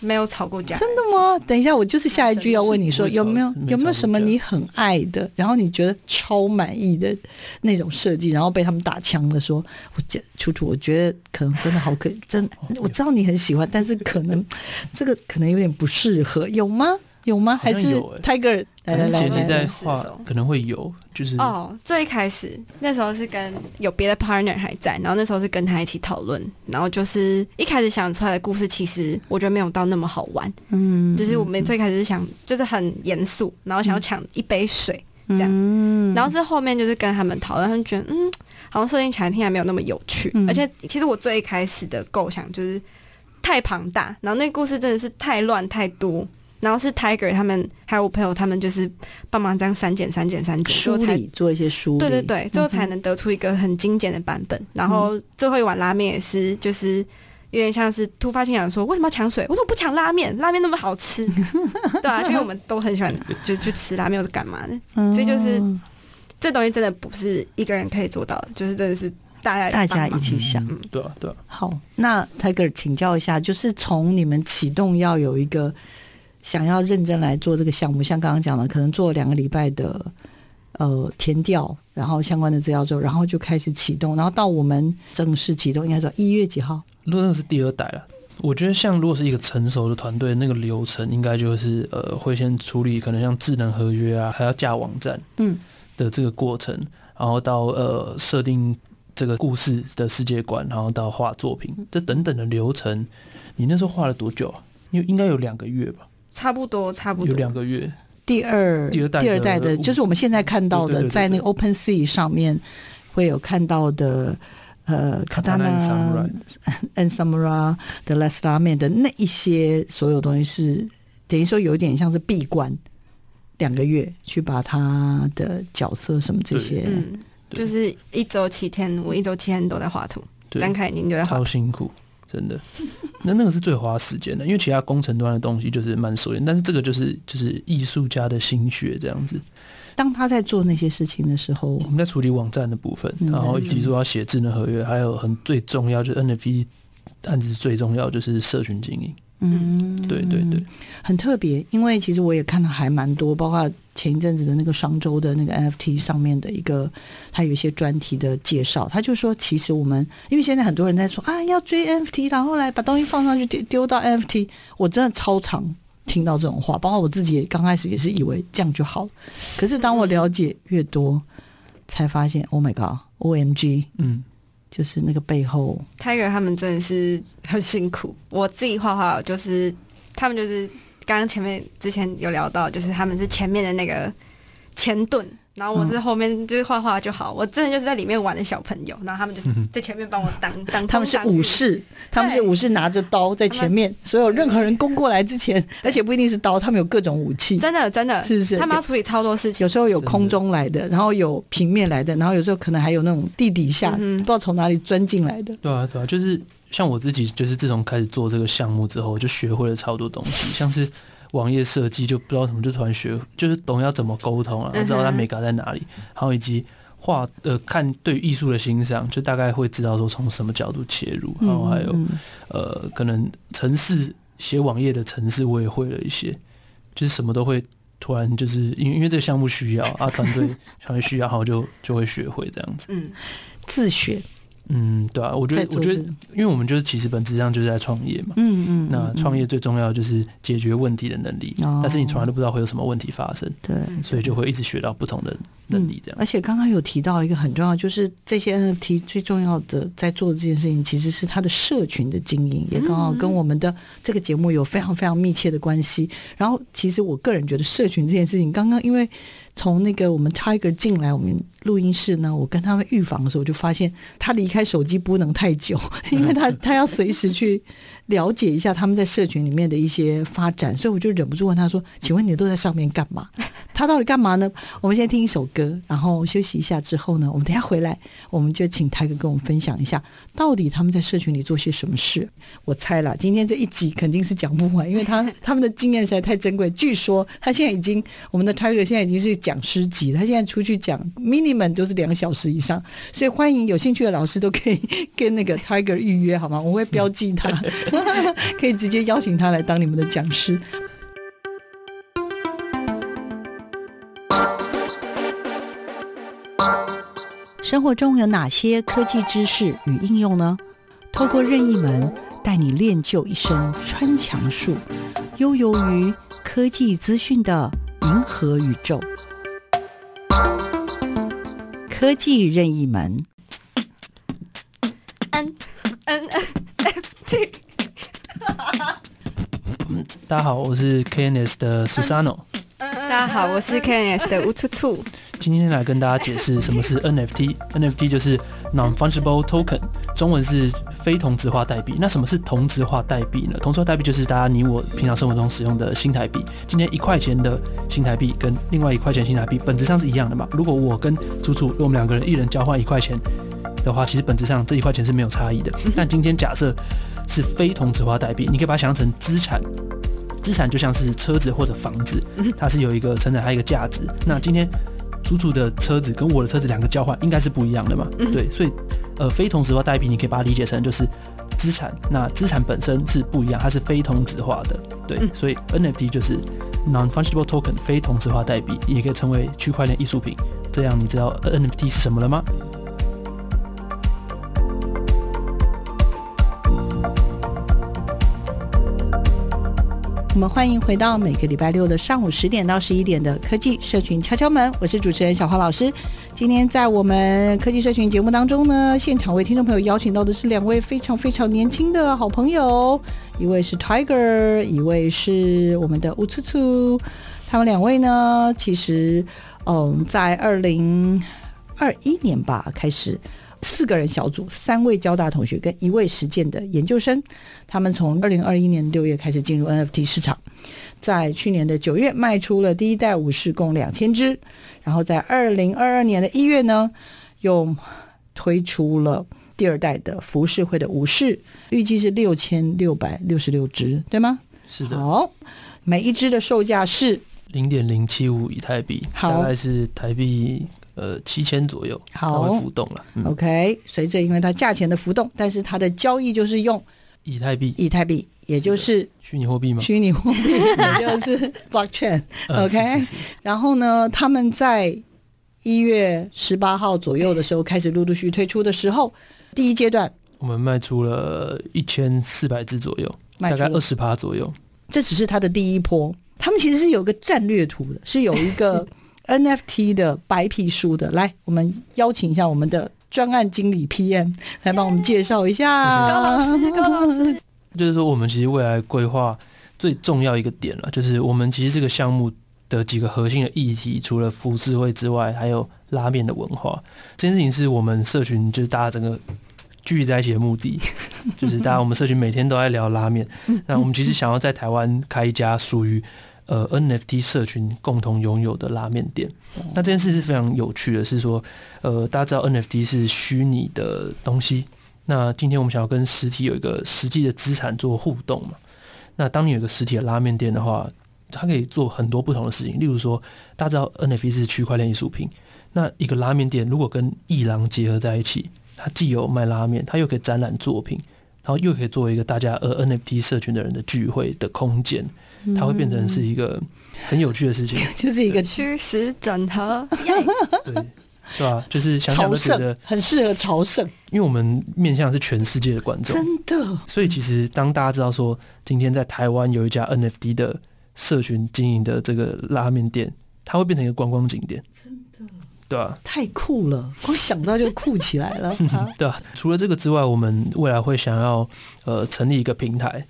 [0.00, 1.38] 没有吵过架，真的吗？
[1.46, 7.16] 等一下，我就是下一句要问你说，有没有有没有什么你很爱的，然后你觉得超满意的
[7.60, 9.64] 那种设计，然后被他们打枪的说，
[9.94, 14.44] 我觉楚楚，我觉得可能真的好可，真我知道你很喜欢，但是可能
[14.92, 16.98] 这个可能有点不适合，有吗？
[17.24, 17.58] 有吗？
[17.62, 38.32] 还是 Tiger 来来来，你在画可能会有，就是哦，最开始那时候是跟有别的 partner 还在，然后那时候是跟他一起讨论，然后就是一开始想出来的故事，其实我觉得没有到那么好玩，嗯，就是我们最开始是想就是很严肃，然后想要抢一杯水这样，嗯，然后是后面就是跟他们讨论，他们觉得嗯，
[38.70, 42.80] 好像设定起来听起来没有那么有趣，而且其实我最开始的构想就是
[43.42, 46.26] 太庞大，然后那故事真的是太乱太多。
[46.60, 48.90] 然后是 Tiger 他们还有我朋友他们就是
[49.30, 54.58] 帮忙这样删减删减删减，梳理做一些梳理，对对对，最后才能得出一个很精简的版本。
[54.60, 56.98] 嗯、然后最后一碗拉面也是，就是
[57.50, 59.44] 有点像是突发性想说为什么要抢水？
[59.48, 61.26] 我说不抢拉面，拉面那么好吃，
[62.02, 65.60] 对啊，因为我们都很喜欢就去吃拉面，或是干嘛的，所以就是
[66.38, 69.10] 这东西真的不是一个人可以做到的，就是真的是
[69.42, 71.36] 大家大家一起想，嗯、对啊，对啊。
[71.46, 75.74] 好，那 Tiger 请教一下，就是从你们启动要有一个
[76.42, 80.04] 想要认真来做这个项目，像刚刚讲的，可能做两个礼拜的
[80.72, 86.82] 呃填调，然后相关的资料之后，然后就开始启动，然后到我们正式启动，应该说一月几号？
[87.04, 88.06] 如果那个是第二代了，
[88.42, 95.58] 我觉得像如果是一个成熟的团队，那个流程应该就是呃会先处理可能像智能合约啊，还要架网站，嗯
[95.96, 96.86] 的这个过程，嗯、
[97.18, 98.76] 然后到呃设定。
[99.12, 103.06] 这个故事的世界观，然后到画作品，这等等的流程，
[103.56, 104.62] 你那时候画了多久啊？
[104.92, 106.08] 应应该有两个月吧？
[106.40, 107.30] 差不多，差不多。
[107.30, 107.92] 有两个月。
[108.24, 112.58] 第二第二代第二代的，就是我们现在看到的，在那个 Open Sea 上面
[113.12, 114.34] 会有看到的，
[114.86, 115.78] 呃，Katana
[116.94, 117.76] and Samura
[118.06, 120.88] 的 Last Starman 的那一些所有东西是
[121.26, 122.74] 等于说有一点像是闭关
[123.58, 126.88] 两个月去把他的角色什么这些。
[127.50, 131.90] 就是一周七天，我一周七天都在画图，张凯宁就在画图，超辛苦，
[132.30, 132.58] 真的。
[133.24, 139.40] 那那个是最花时间的，因为其他工程端的东西就是蛮熟练，但是这个就是就是艺术家的心血这样子。
[139.96, 146.64] 当他在做那些事情的时候，我们在处理网站的部分，然后以及说要写智能合约，还有很最重要就是 NFT
[147.24, 149.14] 案子最重要就是社群经营。
[149.40, 150.62] 嗯，对对对，
[151.02, 156.90] 很特别，因为其实我也看了还蛮多，包括前一阵子的那个商周的那个 NFT 上面的一个，
[157.32, 165.64] 他有一些专题的介绍，他就说，其实我们因为现在很多人在说啊，要追 NFT，然后来把东西放上去丢丢到 NFT，我真的超常
[166.04, 169.08] 听到这种话，包括我自己也刚开始也是以为这样就好，
[169.56, 171.20] 可是当我了解越多，
[171.88, 174.22] 才发现 Oh my God，OMG，嗯。
[174.70, 178.14] 就是那个背后，Tiger 他们真的是很辛苦。
[178.28, 179.74] 我自己画画，就是
[180.14, 180.68] 他们就是
[181.04, 184.12] 刚刚前面之前有聊到，就是他们是前面的那个
[184.76, 185.26] 前盾。
[185.56, 190.86] 然后我是后面就是画画就好，我真的就是在里面玩的小朋友，然后他们就是在前面帮我挡 挡。
[190.86, 197.58] 他们是武士，他们是武士拿着刀在前面，所有任何人攻过来之前，而且不一定是刀，他们有各种武器。
[197.58, 198.56] 真的真的，是不是？
[198.56, 205.54] 他们要处理超多事情，有时候有空中来的，然后有平面来的，然后有时候可能还有那种地底下不知道从哪里钻进来的。
[205.60, 210.88] 对啊对啊，就是像我自己，就是自从开始做这个项目之后，就学会了超多东西，像是。
[211.32, 215.82] 网页设计就不知道什么，就突然学，就是懂要怎么沟通啊，知道它美感在哪里，
[216.14, 216.64] 然后以及
[216.96, 221.96] 画呃看对艺术的欣赏，就大概会知道说从什么角度切入，然后还有
[222.48, 226.30] 呃，可能城市写网页的城市我也会了一些，
[226.94, 227.62] 就是什么都会
[227.98, 230.46] 突然就是因为因为这个项目需要啊，团队
[230.82, 233.10] 团队需要，然后就就会学会这样子，嗯，
[233.66, 234.20] 自学。
[234.72, 236.00] 嗯，对啊，我觉得，我觉得，
[236.32, 246.20] 因为我们就是其实本质上就是在创业嘛，嗯嗯，那创业最重要的就是解决问题的能力，嗯、但是你从来都不知道会有什么问题发生，对，所以就会一直学到不同的能力，这样、嗯。
[246.20, 256.08] 而且刚刚有提到一个很重要，就是这些 NFT 最重要的在做的这件事情，其实是它的社群的经营，也刚好跟我们的这个节目有非常非常密切的关系。
[256.36, 259.08] 然后，其实我个人觉得社群这件事情，刚刚因为。
[259.54, 265.78] 从那个我们 Tiger 进来我们录音室呢，我跟他们预防的时候，我就发现他离开手机不能太久，
[266.10, 267.62] 因为他他要随时去
[268.10, 273.28] 了解一下他们在社群里面的一些发展，所以我就忍不住问他说：“请问你都在上面干嘛？”
[273.72, 274.50] 他到底干嘛呢？
[274.82, 280.02] 我们先听一首歌，然后休息一下之后呢，我们等下回来，我们就请 Tiger 跟我们分享一下，
[280.36, 282.28] 到底他们在社群里做些什么事。
[282.66, 286.68] 我猜了，今天这一集肯定是讲不完，因为他 他们的经验实在太珍贵。
[286.72, 292.82] 据说他现在已经，我们的 Tiger 现在已经是讲师级，他现在出去讲 minimum 都是两个小时以上，
[293.14, 294.78] 所以欢迎有兴趣的老师都可以
[295.16, 296.60] 跟那个 Tiger 预约，好吗？
[296.60, 297.50] 我会标记他。
[298.58, 300.60] 可以直接邀请他来当你们的讲师。
[307.62, 310.56] 生活中有哪些科技知识与应用呢？
[311.12, 314.74] 透过任意门带你练就一身穿墙术，
[315.36, 317.70] 悠游于科技资讯的
[318.02, 319.00] 银河宇宙。
[321.88, 323.22] 科技任意门。
[330.30, 332.38] 大家好，我是 KNS 的 Susano。
[332.78, 335.02] 大家好，我是 KNS 的乌兔兔。
[335.40, 337.56] 今天来跟大家解释什么是 NFT。
[337.72, 338.38] NFT 就是
[338.72, 339.80] Non-Fungible Token，
[340.14, 340.70] 中文是
[341.02, 341.96] 非同质化代币。
[341.98, 343.58] 那什么是同质化代币呢？
[343.60, 346.44] 同质化代币就是大家你我平常生活中使用的新台币。
[346.64, 350.46] 今天一块钱的新台币跟另外一块钱新台币本质上是一样的嘛？
[350.52, 353.18] 如果我跟楚楚，我们两个人一人交换一块钱
[353.84, 355.72] 的话，其实本质上这一块钱是没有差异的。
[355.96, 356.72] 但今天假设
[357.26, 359.60] 是非同质化代币，你可以把它想象成资产，
[360.42, 362.22] 资产就像是车子或者房子，
[362.56, 364.02] 它是有一个承载它一个价值。
[364.26, 364.68] 那今天
[365.22, 368.06] 楚楚的车子跟我的车子两个交换，应该是不一样的嘛？
[368.32, 368.72] 对，所以
[369.18, 371.06] 呃，非同质化代币你可以把它理解成就是
[371.58, 376.38] 资产，那资产本身是不一样，它是非同质化的，对，嗯、所以 NFT 就是
[376.90, 380.34] non-fungible token 非同质化代币，也可以称为区块链艺术品。
[380.72, 382.42] 这样你知道 NFT 是什么了吗？
[390.40, 395.92] 我们欢迎回到每个礼拜六的上午十点到十一点的科技社群敲敲门，我是主持人小花老师。
[396.32, 402.98] 今天在我们科技社群节目当中呢，现场为听众朋友邀请到的是两位非常非常年轻的好朋友，
[403.38, 406.98] 一位是 Tiger，一位是我们的乌粗粗。
[407.46, 409.22] 他们两位呢，其实
[409.66, 411.22] 嗯，在二零
[411.76, 413.20] 二一年吧开始。
[413.62, 417.22] 四个人小组，三位交大同学跟一位实践的研究生，
[417.66, 420.36] 他们从二零二一年六月开始进入 NFT 市场，
[421.00, 424.38] 在去年的九月卖出了第一代武士共两千只，
[424.82, 426.90] 然后在二零二二年的一月呢，
[427.40, 427.76] 又
[428.34, 429.24] 推出了
[429.56, 431.38] 第二代的浮世绘的武士，
[431.70, 434.40] 预计是六千六百六十六只，对吗？
[434.66, 434.96] 是的。
[434.98, 435.30] 好，
[435.84, 440.66] 每一只的售价是零点零七五以太币，大概是台币。
[440.94, 443.04] 呃，七千左右，它会浮动了。
[443.14, 446.82] 嗯、OK，随着因为它价钱的浮动，但是它的交易就是用
[447.22, 449.80] 以太币，以太币，也就是虚拟货币吗？
[449.80, 452.20] 虚拟货币， 也就是 blockchain。
[452.48, 452.78] OK，
[453.40, 454.94] 然后呢，他们在
[455.62, 459.12] 一月十八号左右的时候开始陆陆续续推出的时候，
[459.54, 464.52] 第一阶段我们卖出了一千四百只左右，大概二十趴左右。
[464.88, 468.86] 这只是它的第一波，他们其实是有个战略图的，是有一个。
[469.30, 476.08] NFT 的白皮书的，来，我们邀请一下我们的专案经理 PM 来帮我们介绍一下。
[476.08, 477.40] 高老师，高老师，
[477.78, 479.38] 就是说，我们其实未来规划
[479.78, 482.32] 最重要一个点了，就是我们其实这个项目
[482.68, 486.82] 的几个核心的议题，除了浮世绘之外，还有拉面的文化。
[487.16, 489.16] 这件事情是我们社群就是大家整个
[489.84, 490.80] 聚集在一起的目的，
[491.38, 493.24] 就是大家我们社群每天都在聊拉面。
[493.66, 496.02] 那我们其实想要在台湾开一家属于。
[496.50, 499.30] 呃，NFT 社群共同拥有的拉面店，
[499.72, 501.40] 那这件事是非常有趣的，是说，
[501.80, 504.64] 呃，大家知道 NFT 是虚拟的东西，
[505.06, 508.54] 那今天我们想要跟实体有一个实际的资产做互动嘛？
[509.14, 510.90] 那当你有一个实体的拉面店的话，
[511.30, 513.22] 它可以做很多不同的事情，例如说，
[513.54, 515.30] 大家知道 NFT 是区块链艺术品，
[515.74, 520.98] 那一个拉面店如果跟艺廊结合在一起，它既有卖拉面，它又可以展览作品，
[521.44, 525.08] 然后又可以作为一个大家呃 NFT 社群的人的聚会的空间。
[525.56, 526.60] 它会变成是一个
[527.08, 529.86] 很有趣的事情，嗯、 就是一个虚实整合，
[530.64, 530.74] 对
[531.38, 531.64] 对吧？
[531.68, 536.78] 就是想想都觉得很适合朝圣，因为我们面向的是全世界的观众，真的。
[536.86, 540.58] 所以其实当大家知道说今天在台湾有一家 NFT 的
[540.94, 543.12] 社群经营的这个拉面店，
[543.44, 545.18] 它会变成一个观光景点，真的，
[545.68, 545.94] 对吧？
[546.02, 548.54] 太酷了，光想到就酷起来了，
[548.98, 549.20] 对吧？
[549.34, 551.48] 除了这个之外，我们未来会想要
[551.84, 553.02] 呃成立一个平台。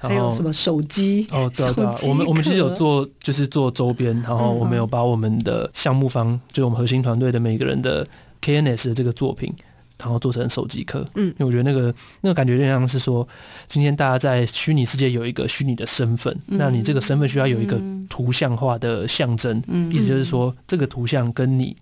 [0.00, 1.26] 还有什么手机？
[1.30, 8.06] 哦，对啊，对啊，我们我们其实有做，就是做周边，然后我们有把我们的项目方，就是我们核心团队的每个人的
[8.42, 9.50] KNS 的这个作品，
[9.98, 11.06] 然后做成手机壳。
[11.14, 13.26] 嗯，因为我觉得那个那个感觉就像是说，
[13.66, 17.80] 今天大家在虚拟世界有一个虚拟的身份，那你这个身份需要有一个
[18.10, 21.74] 图像化的象征，嗯意思就是说，这个图像跟你，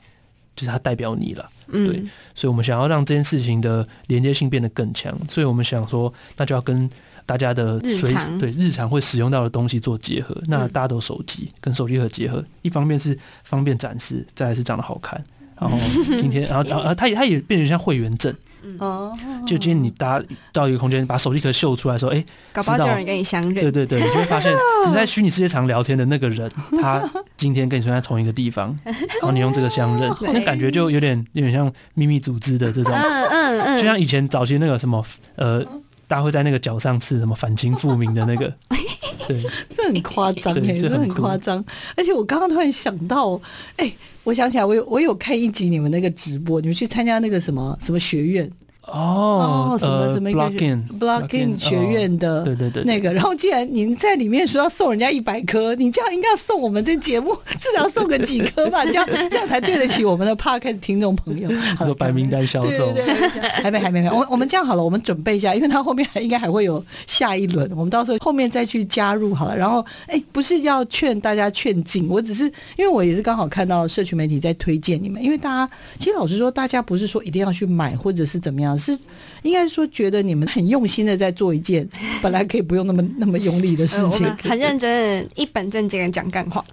[0.55, 1.51] 就是它代表你了。
[1.72, 2.05] 对，
[2.37, 6.88] 所以我们想要让这件事情的连接性变得更强，所以我们想说，那就要跟。
[7.27, 15.23] 大家的随对日常会使用到的东西做结合，那大家都手机跟手机壳结合，一方面是方便展示，再来是长得好看。
[15.63, 15.79] 然后
[16.19, 18.35] 今天，然后然后它也它也变成像会员证
[18.79, 19.13] 哦。
[19.47, 20.21] 就今天你搭
[20.53, 23.55] 到一个空间，把手机壳秀出来说，哎，搞不好就有人跟你相认。
[23.55, 24.53] 对对对，你就会发现
[24.89, 35.05] 你在虚拟世界常聊天的那个人，他今天跟你说在同一个地方， 然后你用这个相认，那感觉就有点有点像秘密组织的这种，嗯嗯嗯，就像以前早期那个什么
[35.37, 35.65] 呃。
[36.12, 38.53] 大家会在那个脚上刺什么反清复明的那个，
[39.27, 39.42] 对，
[39.75, 41.64] 这很夸张哎，这很夸张。
[41.96, 43.40] 而且我刚刚突然想到，
[43.77, 48.51] 哎、欸，我想起来，我有我有看一集你们那个直播，你们去参加那个什么什么学院。
[48.85, 53.12] 哦，什么什么 Blockin 学院的，对对对，那个。
[53.12, 58.85] 然后既然您在里面说要送人家一百颗，你这样应该要送我们这节目 至少送个几颗吧？
[58.87, 61.49] 这样这样才对得起我们的 Podcast 听众朋友。
[61.85, 64.11] 说白名单销售，对对对，还没还没没。
[64.11, 69.57] 我我们这样好了，我们准备一下，因为他后面还应该还会有下一轮，我们到时候后面再去加入好了。
[69.57, 78.72] 然后哎，不是要劝大家劝进，我只是因为我也是刚好看到社群媒体在推荐你们，因为大家其实老实说，大家不是说一定要去买或者是怎么样。
[78.77, 78.99] 是，
[79.43, 81.89] 应该说觉得你们很用心的在做一件
[82.23, 86.65] 本来可以不用那么那么用力的事情，呃、很认真，一本正经的讲干话。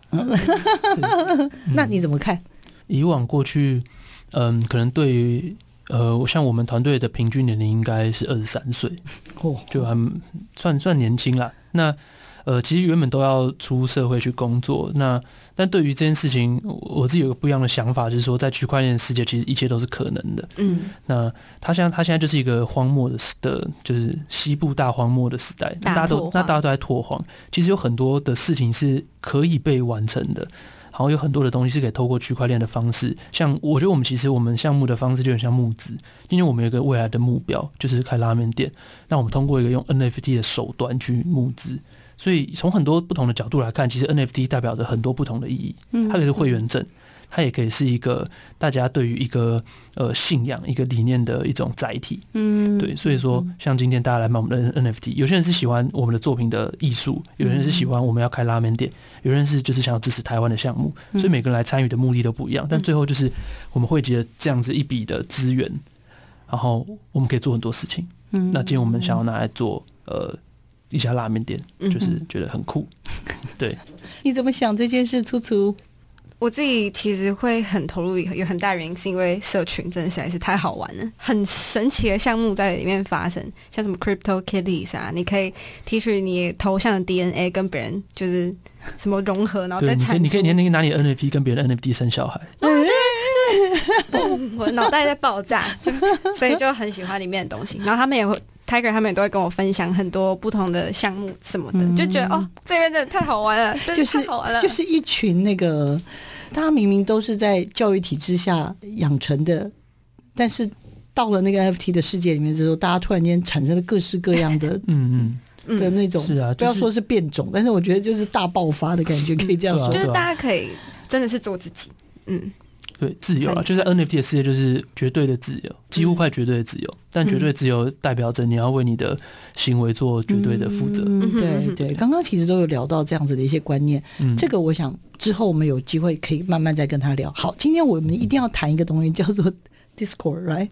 [1.74, 2.40] 那你怎么看？
[2.88, 3.84] 以往过去，
[4.32, 5.56] 嗯，可能对于
[5.90, 8.92] 呃，像我们团队的平均年龄应该是二十三岁，
[9.42, 9.96] 哦，就还
[10.56, 11.52] 算算年轻啦。
[11.72, 11.96] 那
[12.46, 15.22] 呃，其实原本都要出社会去工作，那
[15.56, 20.48] 但对于这件事情，我自己有个不一样的想法，就是说，在区块链世界，其实一切都是可能的。
[20.58, 30.42] 嗯，那他现在他现在就是一个荒漠的时的，就是西部大荒漠的时代，那大家都那大家都在拓荒，其实有很多的事情是可以被完成的，
[30.92, 35.98] 然后有很多的东西是可以透过区块链的方式，像我觉得我们其实我们项目的方式就很像募资，
[36.30, 38.72] 因为我们有一个未来的目标就是开拉面店，
[39.10, 41.78] 那我们通过一个用 NFT 的手段去募资。
[42.20, 45.74] 所以从很多不同的角度来看，其实 NFT 代表着很多不同的意义。
[46.10, 46.86] 它可以是会员证，
[47.30, 49.64] 它也可以是一个大家对于一个
[49.96, 52.20] 呃信仰、一个理念的一种载体。
[52.34, 52.94] 嗯，对。
[52.94, 60.94] 所以说，像今天大家来买我们的 NFT，有些人是喜欢我们的作品的艺术，有人是喜欢我们要开拉面店，有人是就是想要支持台湾的项目。
[61.14, 63.32] 所以每个人来参与的目的都不一样，但最后就是
[63.72, 65.72] 我们汇集了这样子一笔的资源，
[66.50, 68.06] 然后我们可以做很多事情。
[68.32, 70.38] 嗯，那今天我们想要拿来做呃。
[70.90, 71.60] 一家拉面店，
[71.92, 72.88] 就是觉得很酷。
[73.28, 73.78] 嗯、 对，
[74.24, 75.22] 你怎么想这件事？
[75.22, 75.76] 粗粗，
[76.40, 85.54] 我自己其实会很投入，有很大原因是因为社群真的实在是太好玩了，很神奇的项目在里面发生，像什么 Crypto Kitties 啊，你可以
[85.86, 88.54] 提取你头像的 DNA 跟别人就是
[88.98, 92.42] 什么融合，然后再产，你可以你可以拿你的 NFT 跟别人的 NFT 生小孩。
[92.60, 92.90] 对对
[94.12, 94.22] 对，
[94.58, 95.92] 我脑袋在爆炸，就
[96.34, 98.42] 所以就很喜欢里面的东西，然后他们也会。
[98.70, 106.00] Tiger 他们也都会跟我分享很多不同的项目什么的，嗯、就觉得哦，这边真的太好玩了，就是太好玩了，就是一群那个，
[106.54, 109.70] 大家明明都是在教育体制下养成的，
[110.36, 110.70] 但是
[111.16, 115.78] 到了那个 NFT 的世界里面之后，大家突然间产生了各式各样的， 嗯嗯。
[115.78, 120.70] 的那种，是啊，不要说是变种，但是我觉得就是大爆发的感觉，可以这样说，就是大家可以
[121.08, 121.92] 真的是做自己，
[122.26, 122.52] 嗯。
[123.00, 126.94] 对，自由啊，就在 NFT 的世界，就是绝对的自由，几乎快绝对的自由。
[127.12, 129.18] 但绝对自由代表着你要为你的
[129.56, 131.04] 行为做绝对的负责。
[131.08, 134.04] 嗯、对对，刚刚其实都有聊到这样子的一些观念。
[134.20, 137.32] 嗯，这个我想之后我们有机会可以慢慢再跟他聊。
[137.36, 139.52] 好，今天我们一定要谈一个东西，叫做
[139.98, 140.68] Discord，right？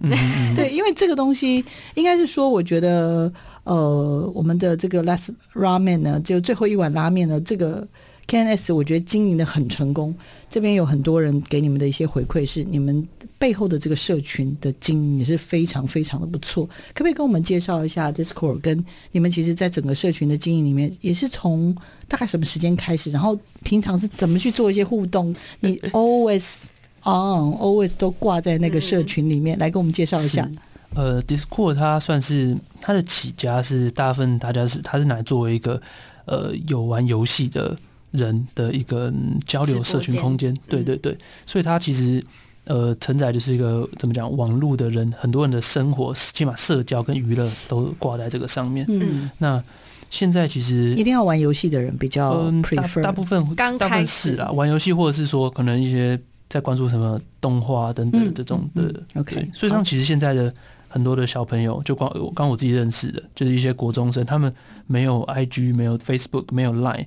[0.53, 1.63] 对，因为这个东西
[1.95, 3.31] 应该是说，我觉得
[3.63, 7.87] 呃，我们的这个 Last Ramen 呢，就最后一碗拉面呢，这个。
[8.27, 10.13] KNS 我觉得经营的很成功，
[10.49, 16.65] 这边有很多人给你们的一些回馈，是你们背后的这个社群的经营也是非常非常的不错。
[16.93, 18.59] 可不可以跟我们介绍一下 Discord？
[18.59, 21.73] 跟你们其实在整个社群的经营里面，也是从
[22.09, 23.09] 大概什么时间开始？
[23.11, 25.33] 然后平常是怎么去做一些互动？
[25.61, 26.65] 你 always
[27.03, 30.49] on，always 都挂在那个社群里面，来跟我们介绍一下。
[30.93, 35.81] 呃，Discord 它算是它的起家是大部分大家是它是拿来作为一个
[36.25, 37.77] 呃有玩游戏的。
[38.11, 39.13] 人的一个
[39.45, 42.23] 交流社群空间，对对对，所以它其实
[42.65, 48.85] 呃承载就是一个怎么讲，网络的人，很多人的生活，起码社交跟娱乐都挂在这个上面。
[48.89, 49.61] 嗯，那
[50.09, 56.17] 现在其实一定要玩游戏的人比较 prefer，大部分刚开始啦，玩游戏或者是说可能一些
[56.47, 59.03] 在关注什么动画等等这种的。
[59.15, 60.53] OK，所以像其实现在的
[60.87, 64.53] 很多的小朋友，就光刚我自己认识的，就是一些国中生，他们
[64.85, 67.05] 没有 IG，没有 Facebook，没有 Line。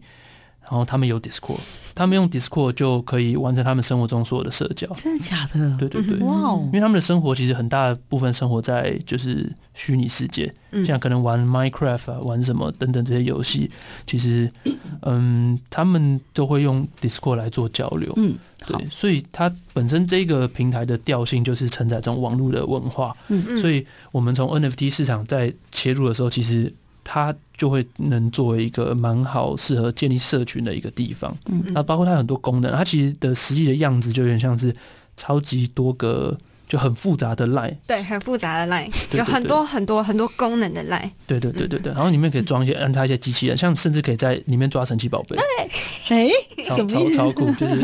[0.71, 1.59] 然后他们有 Discord，
[1.97, 4.87] 他们用 Discord 就可以完成他们生活中所有的社交。
[4.95, 5.77] 真的假的？
[5.77, 6.63] 对对对，哇哦！
[6.67, 10.55] 因为他们的生活其实很大部分生活在就是虚拟世界，
[10.87, 13.69] 像可能玩 Minecraft 啊，玩什么等等这些游戏，
[14.07, 14.49] 其实
[15.03, 18.13] 嗯，他们都会用 Discord 来做交流。
[18.15, 23.17] 嗯，对，所以它本身这个平台的调性就是承载这种网络的文化。
[23.27, 26.73] 嗯嗯，所以我们从 NFT 市场在切入的时候，其实。
[27.05, 34.75] 它就会能作为一个蛮好适合建立社群的一个地方，嗯，那包括它很多功能，它其实的实际的样子就有点像是
[35.17, 36.37] 超级多个。
[36.71, 46.31] 就很复杂的 line，对，很复杂的 line，有很多很多很多功能的 line，对对对对对，然后里面可以装一些安插一些机器人，像甚至可以在里面抓神奇宝贝，对，哎，
[46.65, 47.75] 超超超酷，就是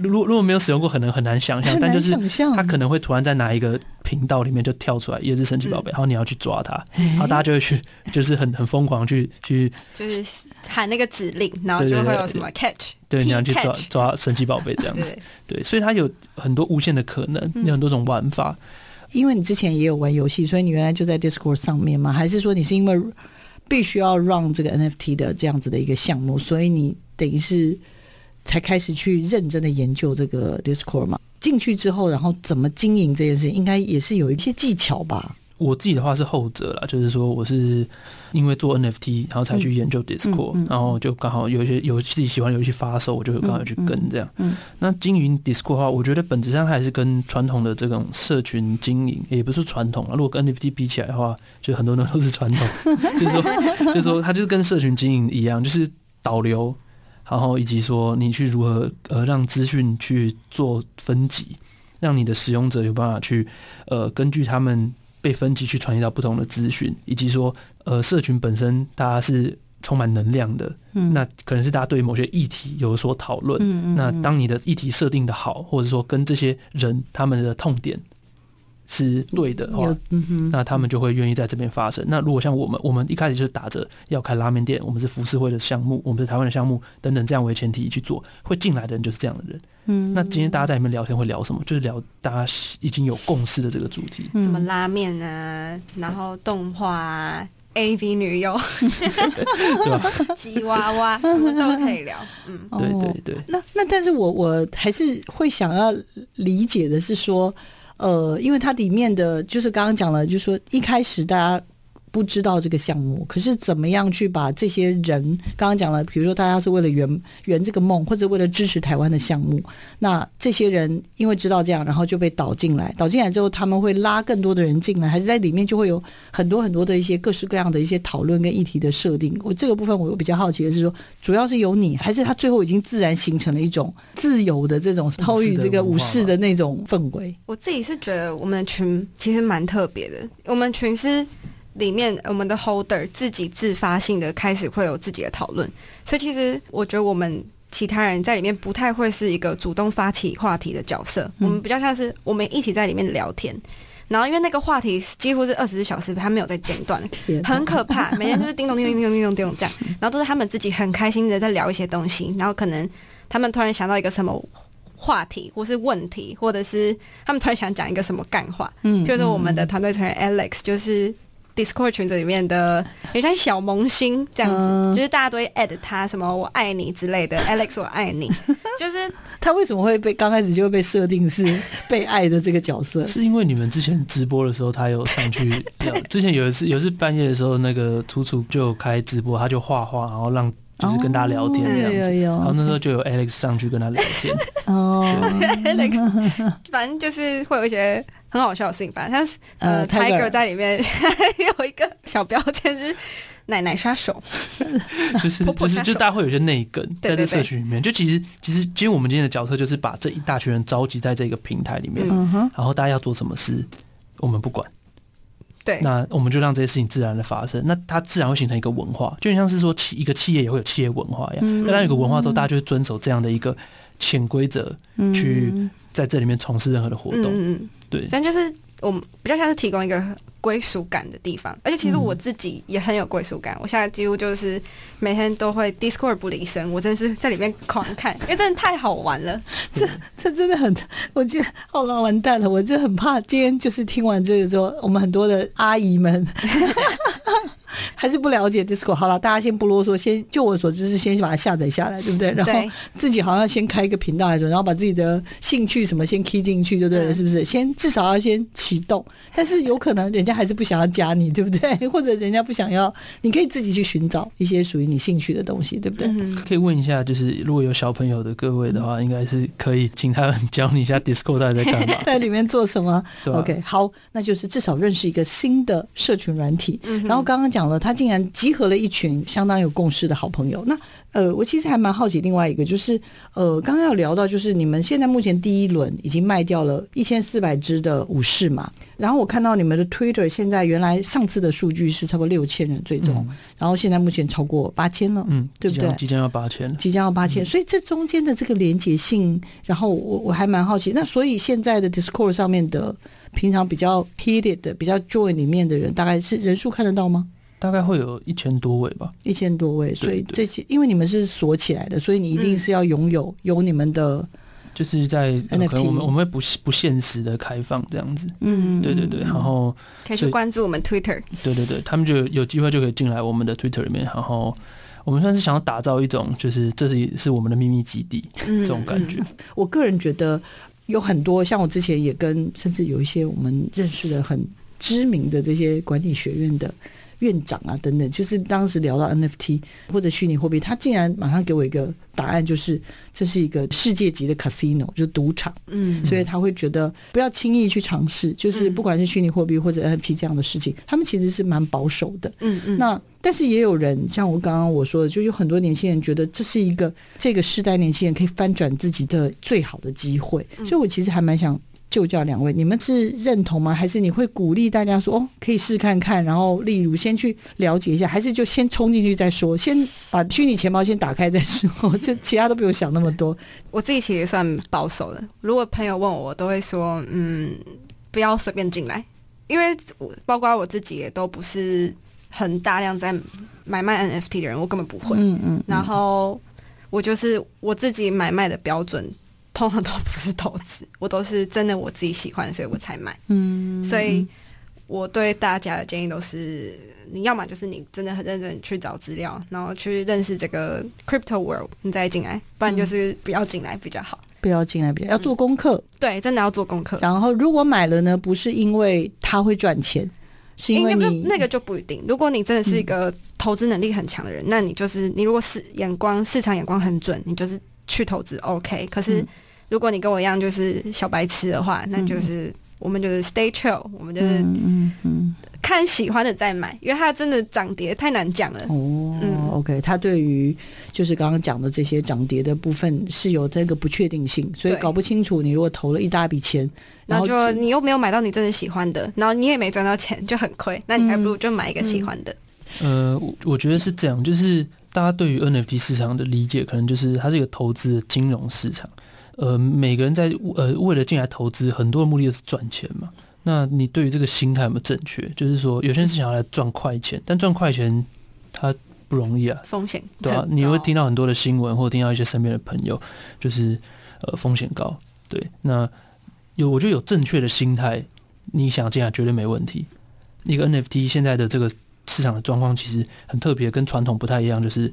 [0.00, 2.16] 如果如果没有使用过，可能很难想象，但就是
[2.56, 7.78] 它可能会突然在哪一个频道里面就跳出来，也是神奇宝贝，然后你要去抓它，然后大家就会去，
[8.10, 10.24] 就是很很疯狂去去，就是
[10.66, 12.94] 喊那个指令，然后就会有什么 catch。
[13.10, 18.56] 对，你要去抓抓神奇宝贝这样子，对，所以它有很多无限的可能，有很多种玩法。
[19.10, 22.12] 因为你之前也有玩游戏，所以你原来就在 Discord 上面吗？
[22.12, 22.98] 还是说你是因为
[23.68, 27.76] 必须要 run 这个 NFT 的这样子的一个项目，所以你等于是
[28.44, 31.18] 才开始去认真的研究这个 Discord 嘛？
[31.40, 35.34] 进去之后，然后怎么经营这件事，应该也是有一些技巧吧？
[35.60, 37.86] 我自己的话是后者啦，就是说我是
[38.32, 44.26] 因为做 NFT，然后才去研究 Discord，、嗯嗯嗯、然后就刚好有一些有自己喜欢的游戏发售，我就刚好去跟这样。
[44.78, 50.12] 那经营 Discord 的话，我觉得本质上还是跟传统的这种社群经营，也不是传统啊。
[50.12, 52.66] 如果跟 NFT 比起来的话，就很多人都是传统，
[53.20, 53.42] 就是说，
[53.92, 55.86] 就是说，它就是跟社群经营一样，就是
[56.22, 56.74] 导流，
[57.28, 61.54] 然后以及说你去如何呃让资讯去做分级，
[62.00, 63.46] 让你的使用者有办法去
[63.88, 64.94] 呃根据他们。
[65.20, 67.54] 被分级去传递到不同的资讯，以及说，
[67.84, 77.98] 呃，社群本身大家是充满能量的，嗯，那可能是大家对于某些议题有所讨论，嗯，那当你的议题设定的好，或者说跟这些人他们的痛点。
[78.92, 79.96] 是对的话，
[80.50, 82.04] 那他们就会愿意在这边发生。
[82.08, 89.60] 那如果像我们，我们一开始就是打着要开拉面店，我们是浮世会的项目，我们是台湾的项目等等这样为前提去做，会进来的人就是这样的人。
[89.84, 91.62] 嗯，那今天大家在里面聊天会聊什么？
[91.64, 100.34] 就是聊大家已经有共识的这个主题，什么拉面啊，然后动画啊，AV 女优， 对吧？
[100.34, 102.18] 吉娃娃什么都可以聊。
[102.48, 103.36] 嗯，对对对。
[103.46, 105.94] 那那但是我我还是会想要
[106.34, 107.54] 理解的是说。
[108.00, 111.64] 呃，因为它里面的就是刚刚讲了，就是说一开始大家
[112.10, 115.22] 不知道这个项目，可是怎么样去把这些人
[115.56, 119.62] 刚刚讲了，比如说大家是为了圆圆这个梦，或者为了支持台湾的项目，
[119.98, 126.02] 那这些人因为知道这样，然后就被导进来，导进来之后他们会拉更多的人进来，还是在里面就会有
[126.32, 129.38] 很多很多的一些各式各样的一些讨论跟议题的设定。
[129.44, 130.92] 我这个部分我比较好奇的是说，
[131.22, 137.32] 主要是由你，还是他最后已经自然形成了一种自由的这种超越这个武士的那种氛围？
[137.46, 141.24] 我自己是觉得我们的群其实蛮特别的，我们群是。
[141.74, 145.70] 里面我们的 holder 自己自发性的开始会有自己的讨论，
[146.04, 153.56] 所以其实我觉得我们其他人在里面不太会是一个主动发起话题的角色，嗯、我们比较像是我们一起在里面聊天，
[154.08, 157.00] 然后因为那个话题几乎是二十四小时，他没有在间断，
[157.44, 162.90] 很可怕， 每天就是叮咚叮咚叮咚叮咚叮咚这样， 然后都是他们自己很开心的在聊一些东西，然后可能
[163.28, 164.44] 他们突然想到一个什么
[164.96, 166.94] 话题或是问题，或者是
[167.24, 171.14] 他们突然想讲一个什么干话，嗯，就是我们的团队成员 Alex 就是。
[171.56, 178.28] Discord 群组里面的有像小萌新这样子，嗯、就是大家都会 add 他什么“我爱你”之类的， Alex 我爱你，
[178.78, 181.44] 就是 他为什么会被刚开始就会被设定是
[181.88, 183.02] 被爱的这个角色？
[183.04, 185.64] 是因为你们之前直播的时候，他有上去，
[186.08, 194.34] 之前有一次有一次半夜的时候，那个楚楚就开直播，他就画画，然后让就是跟大家聊天这样子，然后那时候就有 Alex 上去跟他聊天。
[194.66, 195.04] 哦
[195.64, 198.04] ，Alex，反正就是会有一些。
[198.32, 200.80] 很好笑的事情，反正像是呃，Tiger 在里面
[201.58, 202.94] 有一个小标签是
[203.46, 204.22] 奶奶杀手，
[205.20, 207.82] 就是就是就大家会有一些内梗在这社群里面。
[207.82, 212.06] 就其实其实其实我们今天的角色就是把这一大群人召集在这个平台里面，
[212.54, 213.66] 然后大家要做什么事，
[214.18, 214.64] 我们不管。
[215.64, 221.64] 对，那我们就让这些事情自然的发生，那它自然会形成一个文化，就像是说企一个企业也会有企业文化一样。
[221.64, 223.54] 那当有个文化之后，大家就会遵守这样的一个
[223.98, 224.74] 潜规则，
[225.12, 225.52] 去
[225.92, 227.58] 在这里面从事任何的活动。
[227.90, 230.02] 对，但就是我们比较像是提供一个
[230.40, 233.54] 归属感的地方，而且其实我自己也很有归属感。
[233.56, 234.60] 嗯、我现在几乎就是
[234.98, 239.40] 每天都会 Discord 不离身，我真的是在里面狂看，因为真的太好玩了。
[239.72, 240.74] 这这真的很，
[241.12, 246.26] 我觉得好了，完蛋了，我真的很怕今天就是听完这个之后，我们很多的阿姨们。
[247.94, 252.32] 还是不了解 Discord，好了，大家先不啰嗦，先就我所知是先把它下载下来，对不对？
[252.32, 252.52] 然后
[252.96, 257.06] 自己好像先开一个频道来着，然后把自己的兴趣什么先 key 进去，对不对？
[257.06, 257.44] 嗯、是不是？
[257.44, 259.04] 先至少要先启动，
[259.34, 261.88] 但是有可能人家还是不想要加你， 对不对？
[261.88, 262.92] 或者人家不想要，
[263.22, 266.06] 你可以自己去寻找一些属于你兴趣的东西，对不对？
[266.08, 276.78] 嗯、可以问一下，就是如果有小朋友的各位的话，应该是可以请他们教你一下 Discord 在在干嘛， 在里面做什么吧？OK，好，那就是至少认识一个新的社群软体。
[276.84, 280.64] 嗯、然后刚刚讲了，他竟然集合了一群相当有共识的好朋友。
[280.66, 280.78] 那
[281.12, 283.00] 呃，我其实还蛮好奇另外一个，就是
[283.34, 288.70] 呃，刚刚要聊到，就是你们现在目前第一轮已经卖掉了一千四百只的武士嘛。
[288.96, 295.92] 然后我看到你们的 Twitter 现在原来上次的数据是差不多六千人最终，嗯、然后现在目前超过八千了，嗯，对不对？
[295.96, 297.42] 即将要八千，即将要八千。
[297.42, 300.92] 嗯、所以这中间的这个连结性，然后我我还蛮好奇。
[300.94, 302.94] 那所以现在的 Discord 上面的
[303.32, 307.26] 平常比较 heated 的、比较 join 里面的人，大概是人数看得到吗？
[307.60, 314.26] 大概会有一千多位吧，一千多位，所以这些因为你们是锁起来的，所以你一定是要拥有有你们的，
[314.74, 324.54] 就是在 NFT，我们我们会不不限时的开放这样子，嗯，对对对，然后可以去关注我们 Twitter，对对对，他们就有机会就可以进来我们的 Twitter 里面，然后
[325.04, 329.22] 我们算是想要打造一种，就是这是是我们的秘密基地这种感觉。
[329.54, 330.40] 我个人觉得
[330.86, 334.42] 有很多，像我之前也跟甚至有一些我们认识的很。
[334.82, 336.72] 知名的这些管理学院的。
[337.20, 339.62] 院长啊，等等，就是当时聊到 NFT
[339.92, 342.80] 或者虚拟货币，他竟然马上给我一个答案，就是
[343.14, 345.54] 这是一个世界级的 casino，就是赌场。
[345.68, 352.32] 嗯，所以他会觉得不要轻易去尝试，就是不管是虚拟货币或者 NFT 这样的事情，他们其实是蛮保守的。
[352.40, 352.76] 嗯嗯。
[352.76, 361.60] 那但是也有人像我刚刚我说的，就有很多年轻人觉得这是一个这个世代年轻人可以翻转自己的最好的机会，所以我其实还蛮想。
[361.90, 363.74] 就叫两位，你们是认同吗？
[363.74, 369.76] 还是你会鼓励大家说哦，可以试看看，然后例如先去了解一下，还是就先冲进去再说，先
[370.08, 373.36] 把虚拟钱包先打开再说，就其他都不用想那么多。
[373.72, 377.56] 我自己其实算保守的，如果朋友问我，我都会说，嗯，
[378.12, 379.04] 不要随便进来，
[379.48, 381.92] 因为我包括我自己也都不是
[382.28, 383.12] 很大量在
[383.64, 385.16] 买卖 NFT 的人，我根本不会。
[385.18, 385.64] 嗯嗯，嗯。
[385.66, 386.40] 然后
[386.88, 389.12] 我就是我自己买卖的标准。
[389.60, 393.14] 通常都不是投资，我都是真的我自己喜欢，所以我才买。
[393.26, 394.26] 嗯，所以
[394.86, 396.72] 我对大家的建议都是，
[397.12, 404.18] 你要么就是你真的很认真去找资料，然后去认识这个 crypto world，你再进来，不然就是不要进来比较好。
[404.40, 406.98] 不要进来比较要做功课，对，真的要做功课。
[407.02, 410.10] 然后如果买了呢，不是因为他会赚钱，
[410.56, 412.02] 是因为你、欸、那个就不一定。
[412.08, 418.86] 如果你真的是一个投资能力很强的人，嗯、那你就是你如果是眼光市场眼光很准，你就是去投资 OK。
[418.86, 419.20] 可是。
[419.20, 419.28] 嗯
[419.70, 428.60] 如果你跟我一样就是小白痴的话，那就是我们就是 stay chill，我们就是嗯嗯看喜欢的再买，因为它真的涨跌太难讲了。
[428.68, 430.56] 哦，嗯，OK，它对于
[430.90, 435.40] 就是刚刚讲的这些涨跌的部分是有这个不确定性，所以搞不清楚。
[435.40, 436.68] 你如果投了一大笔钱，
[437.06, 440.82] 然后就你又没有买到你真的喜欢的，然后你也没赚到钱，就很亏。
[440.86, 442.34] 那你还不如就买一个喜欢的。
[442.80, 448.88] 呃，我我觉得是这样，就是大家对于 NFT 市场的理解，可能就是它是一个投资的金融市场。
[449.40, 453.08] 呃，每个人在呃为了进来投资，很多的目的就是赚钱嘛。
[453.42, 455.26] 那你对于这个心态有没有正确？
[455.34, 458.04] 就是说，有些人是想要来赚快钱，但赚快钱
[458.52, 458.74] 他
[459.08, 463.00] 不容易啊，风险对啊，你会听到很多的新闻，或者听到一些身边的朋友，
[463.40, 463.80] 就是
[464.20, 464.94] 呃风险高。
[465.26, 465.88] 对，那
[466.56, 468.04] 有我觉得有正确的心态，
[468.52, 469.86] 你想进来绝对没问题。
[470.44, 471.70] 一个 NFT 现在的这个
[472.10, 474.92] 市场的状况其实很特别，跟传统不太一样，就是。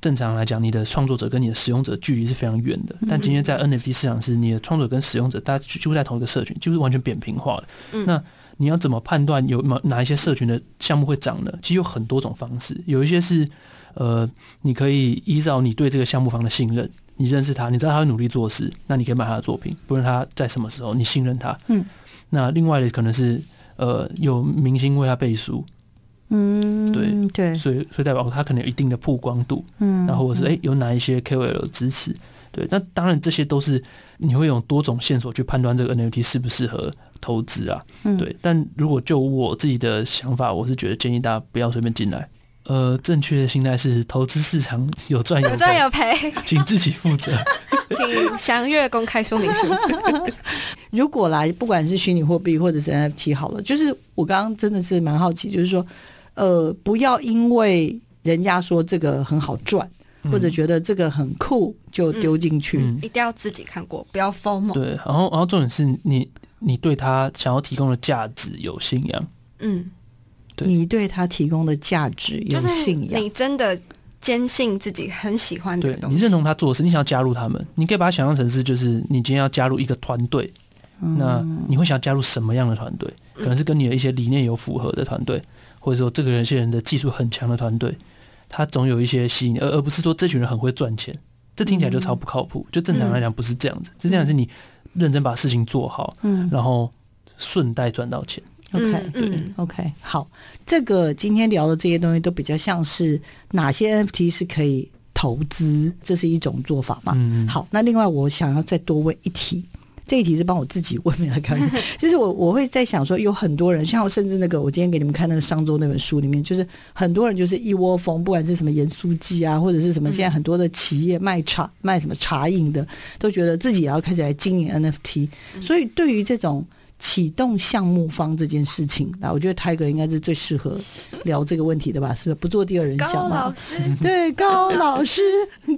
[0.00, 2.94] 正常来讲，你的创作者跟你的使用者距离是非常远的。
[3.10, 7.64] 但今天在 NFT 市场，是你的创作者跟使用者，大家几乎在同一个社群，就是完全扁平化了。
[8.06, 8.22] 那
[8.58, 11.52] 你要怎么判断有哪一些社群的项目会涨呢？
[11.60, 13.48] 其实有很多种方式，有一些是
[13.94, 14.30] 呃，
[14.62, 21.58] 你可以依照你对这个项目方的信任，你认识他，你知道他会努力做事，那你可以买他的作品，不论他在什么时候，你信任他。
[21.66, 21.84] 嗯。
[22.30, 23.42] 那另外的可能是
[23.74, 25.64] 呃，有明星为他背书。
[26.30, 32.14] 嗯，对对，所以所以代表它可能有一定的曝光度，嗯，然后或者是哎、欸、有哪一些 KOL 支持，
[32.52, 33.82] 对，那当然这些都是
[34.18, 38.36] 你会用多种线索去判断这个 NFT 适不适合投资啊，嗯，对。
[38.42, 42.28] 但如果就我自己的想法，我是觉得建议大家不要随便进来。
[42.64, 46.12] 呃，正确的心态是投资市场有赚有赚有赔，
[46.44, 47.32] 请自己负责，
[47.96, 49.66] 请详阅公开说明书。
[50.92, 55.82] 如果来，不管是虚拟货币或者是 NFT 好了，就是我刚刚真的是蛮好奇，就是说。
[56.38, 59.90] 呃，不要因为人家说这个很好赚，
[60.22, 64.72] 嗯、或者觉得这个很酷就丢进去，嗯嗯，一定要自己看过，不要 FOMO。
[64.72, 66.30] 对，然后然后重点是你
[66.60, 69.26] 你对他想要提供的价值有信仰，
[69.58, 69.90] 嗯，
[70.54, 73.76] 对，你对他提供的价值有信仰，你真的
[74.20, 80.48] 坚信自己很喜欢这个东西，对，你认同他做的事，你想要加入他们，你可以把它想象成是就是你今天要加入一个团队，
[81.02, 83.12] 嗯，那你会想要加入什么样的团队？
[83.34, 85.40] 可能是跟你的一些理念有符合的团队。
[85.78, 87.96] 或者说，这个人、些人的技术很强的团队，
[88.48, 91.16] 他总有一些吸引，而而不是说这群人很会赚钱，
[91.56, 92.66] 这听起来就超不靠谱。
[92.70, 94.48] 就正常来讲，不是这样子，这样是你
[94.94, 96.90] 认真把事情做好，嗯，然后
[97.36, 98.42] 顺带赚到钱。
[98.72, 100.28] OK，对，OK，好，
[100.66, 103.18] 这个今天聊的这些东西都比较像是
[103.52, 107.14] 哪些 NFT 是可以投资，这是一种做法嘛？
[107.16, 109.64] 嗯，好，那另外我想要再多问一题。
[110.08, 111.56] 这一题是帮我自己问没来看，
[111.98, 122.84] 就是我我会在想说，有很多人像我，甚至那个我今天给你们看那个商周那本书里面，就是很多人就是一窝蜂，不管是什么盐酥鸡啊，或者是什么现在很多的企业卖茶卖什么茶饮的，
[123.18, 125.28] 都觉得自己也要开始来经营 NFT，
[125.60, 126.64] 所以对于这种。
[126.98, 130.76] 启动项目方这件事情，啊我觉得 Tiger 应该是最适合
[131.24, 132.14] 聊这个问题的吧？
[132.14, 132.34] 是不是？
[132.34, 133.30] 不做第二人想嘛？
[133.30, 135.22] 高老师，对，高老师，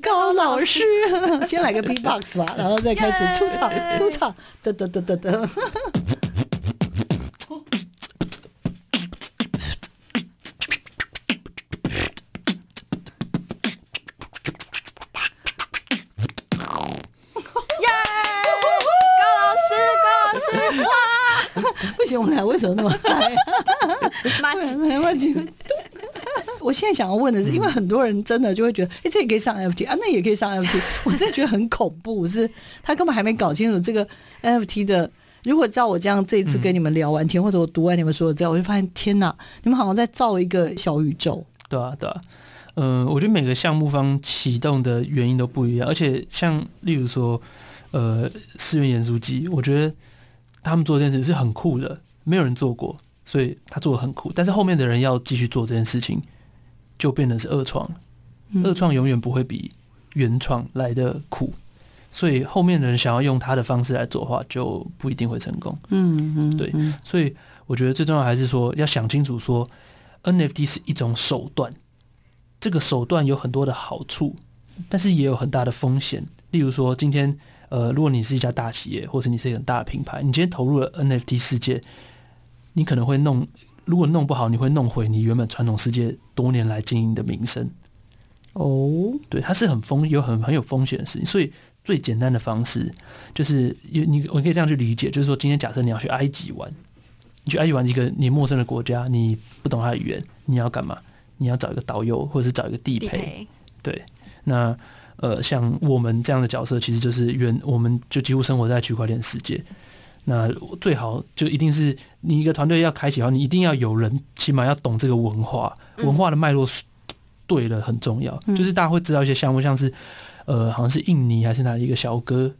[0.01, 0.81] 高老师，
[1.47, 5.51] 先来个 B-box 吧，然后再开始出场，出场，哒哒哒哒哒。
[22.77, 25.47] 行，我们俩为什么那么嗨？
[26.61, 30.81] 我现在想要问的是，因为很多人真的就会觉得，哎，这也可以上 FT 啊，那也可以上 FT。
[31.05, 32.49] 我真的觉得很恐怖，是
[32.83, 34.07] 他根本还没搞清楚这个
[34.43, 35.11] FT 的。
[35.45, 41.43] 如果照我这样这一次跟你们聊完天，或者我读完你们说的这样，我就发现天哪，你们好像在造一个小宇宙。
[41.68, 42.21] 对啊，对啊。
[42.75, 47.41] 嗯，我觉得每个项目方启动的原因都不一样，而且像例如说，
[47.91, 49.93] 呃，思源盐酥鸡，我觉得
[50.62, 54.31] 他们做这件事是很酷的，没有人做过，所以他做的很酷。
[54.35, 56.21] 但是后面的人要继续做这件事情，
[56.99, 57.91] 就变得是二创，
[58.64, 59.71] 二创永远不会比
[60.14, 61.53] 原创来的酷，
[62.11, 65.77] 所以后面的人想要用他的方式来做的话，就不一定会成功。
[65.89, 66.73] 嗯嗯，对，
[67.05, 67.35] 所以
[67.66, 69.68] 我觉得最重要还是说要想清楚，说
[70.25, 71.73] NFT 是一种手段。
[72.61, 74.37] 这个手段有很多的好处，
[74.91, 76.27] 但是也有很大的风险。
[76.51, 77.39] 例如说，今天
[77.71, 81.81] 呃，如果你是一家大企业，或者你是一个很大的品牌，你今天投入了 NFT 世界，
[82.75, 83.47] 你可能会弄，
[83.85, 87.71] 如果弄不好，你会弄毁你原本传统世界多年来经营的名声。
[88.53, 91.25] 哦，对，它是很风有很很有风险的事情。
[91.25, 91.53] 所以
[91.85, 92.93] 最简单的方式
[93.33, 96.68] 就是，你我可以这样去理解，就是说，今天假设你要去埃及玩，
[97.45, 100.99] 你去埃及玩一个你陌生的国家，你不懂它的语言，你要干嘛？
[101.39, 103.49] 你要找一个导游，或者是找一个地陪，地陪
[103.83, 104.05] 对。
[104.43, 104.77] 那
[105.21, 109.62] 呃，像我们这样的角色，其实就是原，我们就几乎生活在区块链世界。
[110.25, 110.51] 那
[110.81, 116.66] 最好就一定是你一个团队要开启的话，你一定要有人，起码要懂这个文化，文化的脉络
[117.47, 118.39] 对了很重要。
[118.47, 119.93] 嗯、就是大家会知道一些项目，像是
[120.45, 122.51] 呃，好像是印尼还是哪里一个小哥，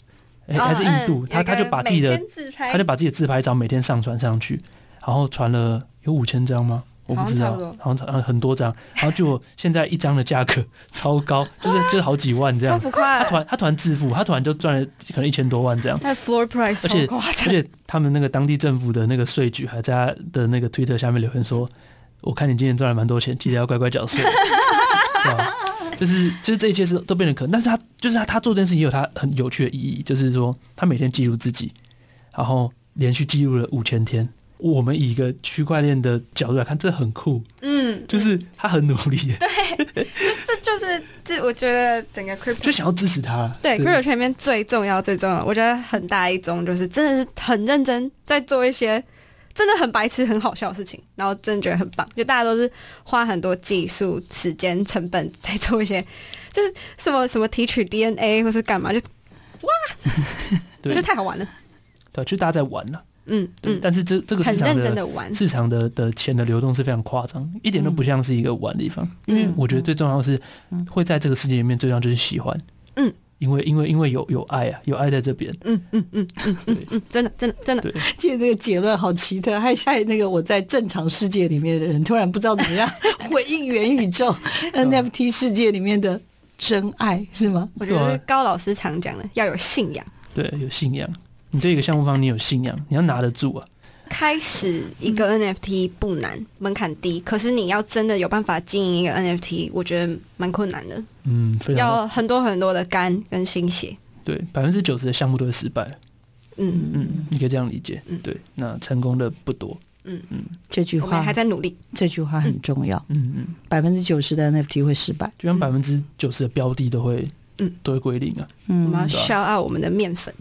[0.49, 2.21] 还是印度，嗯、他他就把自己的
[2.57, 4.61] 他就把自己的自拍照每天上传上去，
[5.07, 6.83] 然后传了有五千张吗？
[7.11, 12.79] 我不知道，好像很很多张，然后就现在一张的价格 超高，就是就是好几万这样。
[12.79, 15.99] 他突然他突然致富，他突然就赚了可能一千多万这样。
[16.03, 21.69] 那 floor price，而且而且他们那个当地政府的那个税局还在他的那个 Twitter 下面留言说
[22.23, 24.23] ：“我看你今年赚了蛮多钱，记得要乖乖缴税。
[25.99, 31.71] ”就是就是这一切是都变得可能，但是他就是他他做这件事情也有他很有趣的意义，就是说他每天记录自己，
[32.35, 34.27] 然后连续记录了五千天。
[34.61, 37.43] 我们以一个区块链的角度来看，这很酷。
[37.61, 39.17] 嗯，就是他很努力。
[39.41, 40.11] 对，就
[40.47, 43.51] 这就是这，我觉得整个 crypto 就想要支持他。
[43.63, 49.03] 对，crypto 圈里面最重要、最重要，我觉得很大一宗就是真的是很认真在做一些
[49.55, 52.09] 真的很白痴、很好笑的事情，然后真的觉得很棒。
[52.15, 52.71] 就大家都是
[53.03, 56.01] 花很多技术、时间、成本在做一些，
[56.53, 58.99] 就是什么什么提取 DNA 或是干嘛，就
[59.63, 59.71] 哇，
[60.83, 61.49] 这对太好玩了。
[62.13, 63.03] 对，就大家在玩了。
[63.27, 69.09] 嗯，嗯，但是这这个市场的市场的的钱的流动是非常夸张，一点都不像是一个玩的地方。
[69.27, 70.41] 因为我觉得最重要的是，
[70.89, 72.57] 会在这个世界里面最重要就是喜欢。
[72.97, 75.55] 嗯，因为因为因为有有爱啊，有爱在这边。
[75.65, 77.83] 嗯嗯嗯嗯嗯，真的真的真的。
[77.83, 82.91] 对， 记得这个结论好奇特，还害那个我在正常世界里面的人突然不知道怎么样
[83.31, 84.35] 回应元宇宙
[84.75, 86.21] NFT 世界里面的
[86.59, 87.69] 真爱是吗？
[87.75, 90.05] 我觉得高老师常讲的要有信仰。
[90.35, 91.09] 对，有信仰。
[91.51, 93.67] 你对一个项目方，你有信仰，你要拿得住啊。
[94.09, 101.01] 开始一个 NFT 不难，嗯、门槛低，可是你要真的有办法经营一个 NFT，我觉得蛮困难的。
[101.23, 103.97] 嗯，非常要很多很多的肝跟心血。
[104.25, 105.89] 对，百分之九十的项目都会失败。
[106.57, 108.03] 嗯嗯，你可以这样理解。
[108.09, 109.79] 嗯，对，那成功的不多。
[110.03, 112.97] 嗯嗯，这句话还在努力，这句话很重要。
[113.11, 117.25] 嗯嗯，百分之九十的 NFT 会失败，就像百分之九十的标的都会，
[117.59, 118.49] 嗯，都会归零啊。
[118.67, 120.35] 嗯，我们要 shout out 我们的面粉。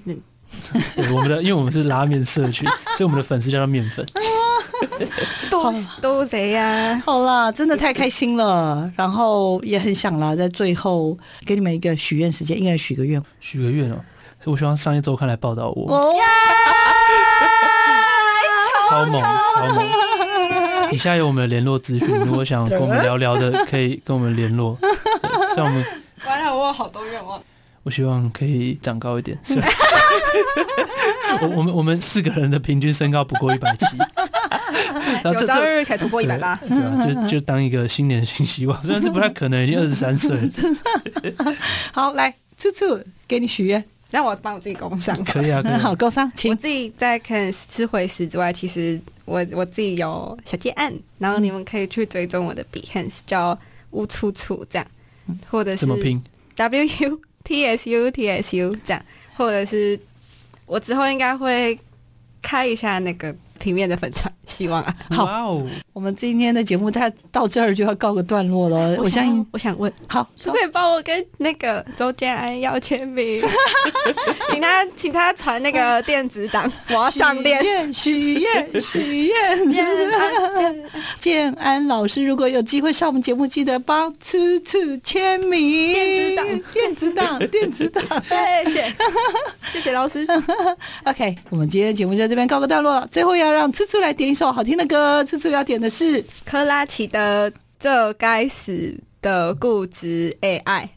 [0.95, 4.05] 对，我们的，因为我们是拉面社群， 所以我们的粉丝叫做面粉。
[5.49, 7.01] 多多贼呀！
[7.05, 13.99] 好啦，真的太开心了，然后也很想啦，在最后给你们一个许愿时间，一个人许个愿，许个愿哦。
[14.39, 15.93] 所以我希望商业周刊来报道我。
[15.93, 16.13] 哦、
[18.89, 19.85] 超猛，超猛！
[20.91, 24.77] 以下有我们的联络资讯，如果想跟我们聊聊的，可以跟我们联络。
[25.55, 25.85] 像我们，
[26.25, 27.41] 完了，我有好多愿望。
[27.83, 29.37] 我希望可以长高一点。
[29.43, 29.67] 是吧
[31.41, 33.85] 我我们我们四个人的平均身高不过一百七，
[35.23, 41.55] 然后这朝日可以突破一百八，对啊，就就当一个新年新希望，虽然是不太可能，已经二十三岁了。
[41.93, 45.79] 好，来，处处给你许愿，让我帮我自己工商，可以啊，可以啊。
[45.79, 46.51] 好，工商，请。
[46.51, 53.57] 我自己在看吃回食之外，其实我我自己有小结案，然后你们可以去追踪我的 Behance，叫
[53.91, 54.87] 乌处处这样，
[55.49, 56.21] 或者是怎么拼
[56.55, 57.19] ？W U。
[57.41, 59.01] T S U T S U 这样，
[59.35, 59.97] 或者是
[60.69, 61.77] 我之后应该会
[62.43, 64.95] 开一下那个平面的粉专，希望啊。
[65.09, 68.97] 好，哇哦，我们今天的节目它到这儿就要告个段落了。
[68.97, 73.41] 我相信，我想问，好，可不可以帮我跟那个周建安要签名？
[74.49, 77.93] 请他，请他传那个电子档，我要上链。
[77.93, 80.75] 许愿，许愿， 建安，
[81.19, 85.93] 建安老师，如果有机会上我们节目，记得帮吃吃签名。
[85.93, 88.95] 电子档，电子档，电子档，谢谢，
[89.71, 90.25] 谢谢老师。
[91.03, 93.07] OK，我们今天的节目就在这边告个段落了。
[93.11, 100.89] 最后要让吃吃来点一首好听的歌，吃吃要点的是克拉奇的《这该死的固执的爱》。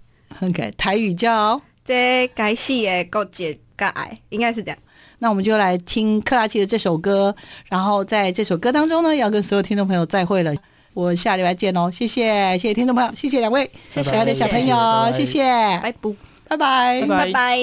[0.49, 4.79] OK，台语叫“这该死的固执的爱”，应该是这样。
[5.19, 7.35] 那我们就来听克拉奇的这首歌，
[7.69, 10.53] 然后在这首歌当中呢，要跟所有听众朋友再会了。
[10.95, 15.43] 我下礼拜见哦，谢谢，谢谢听众朋友，谢谢两位，谢谢小朋友，谢谢，
[15.81, 16.11] 拜拜，
[16.49, 17.59] 拜拜，拜拜。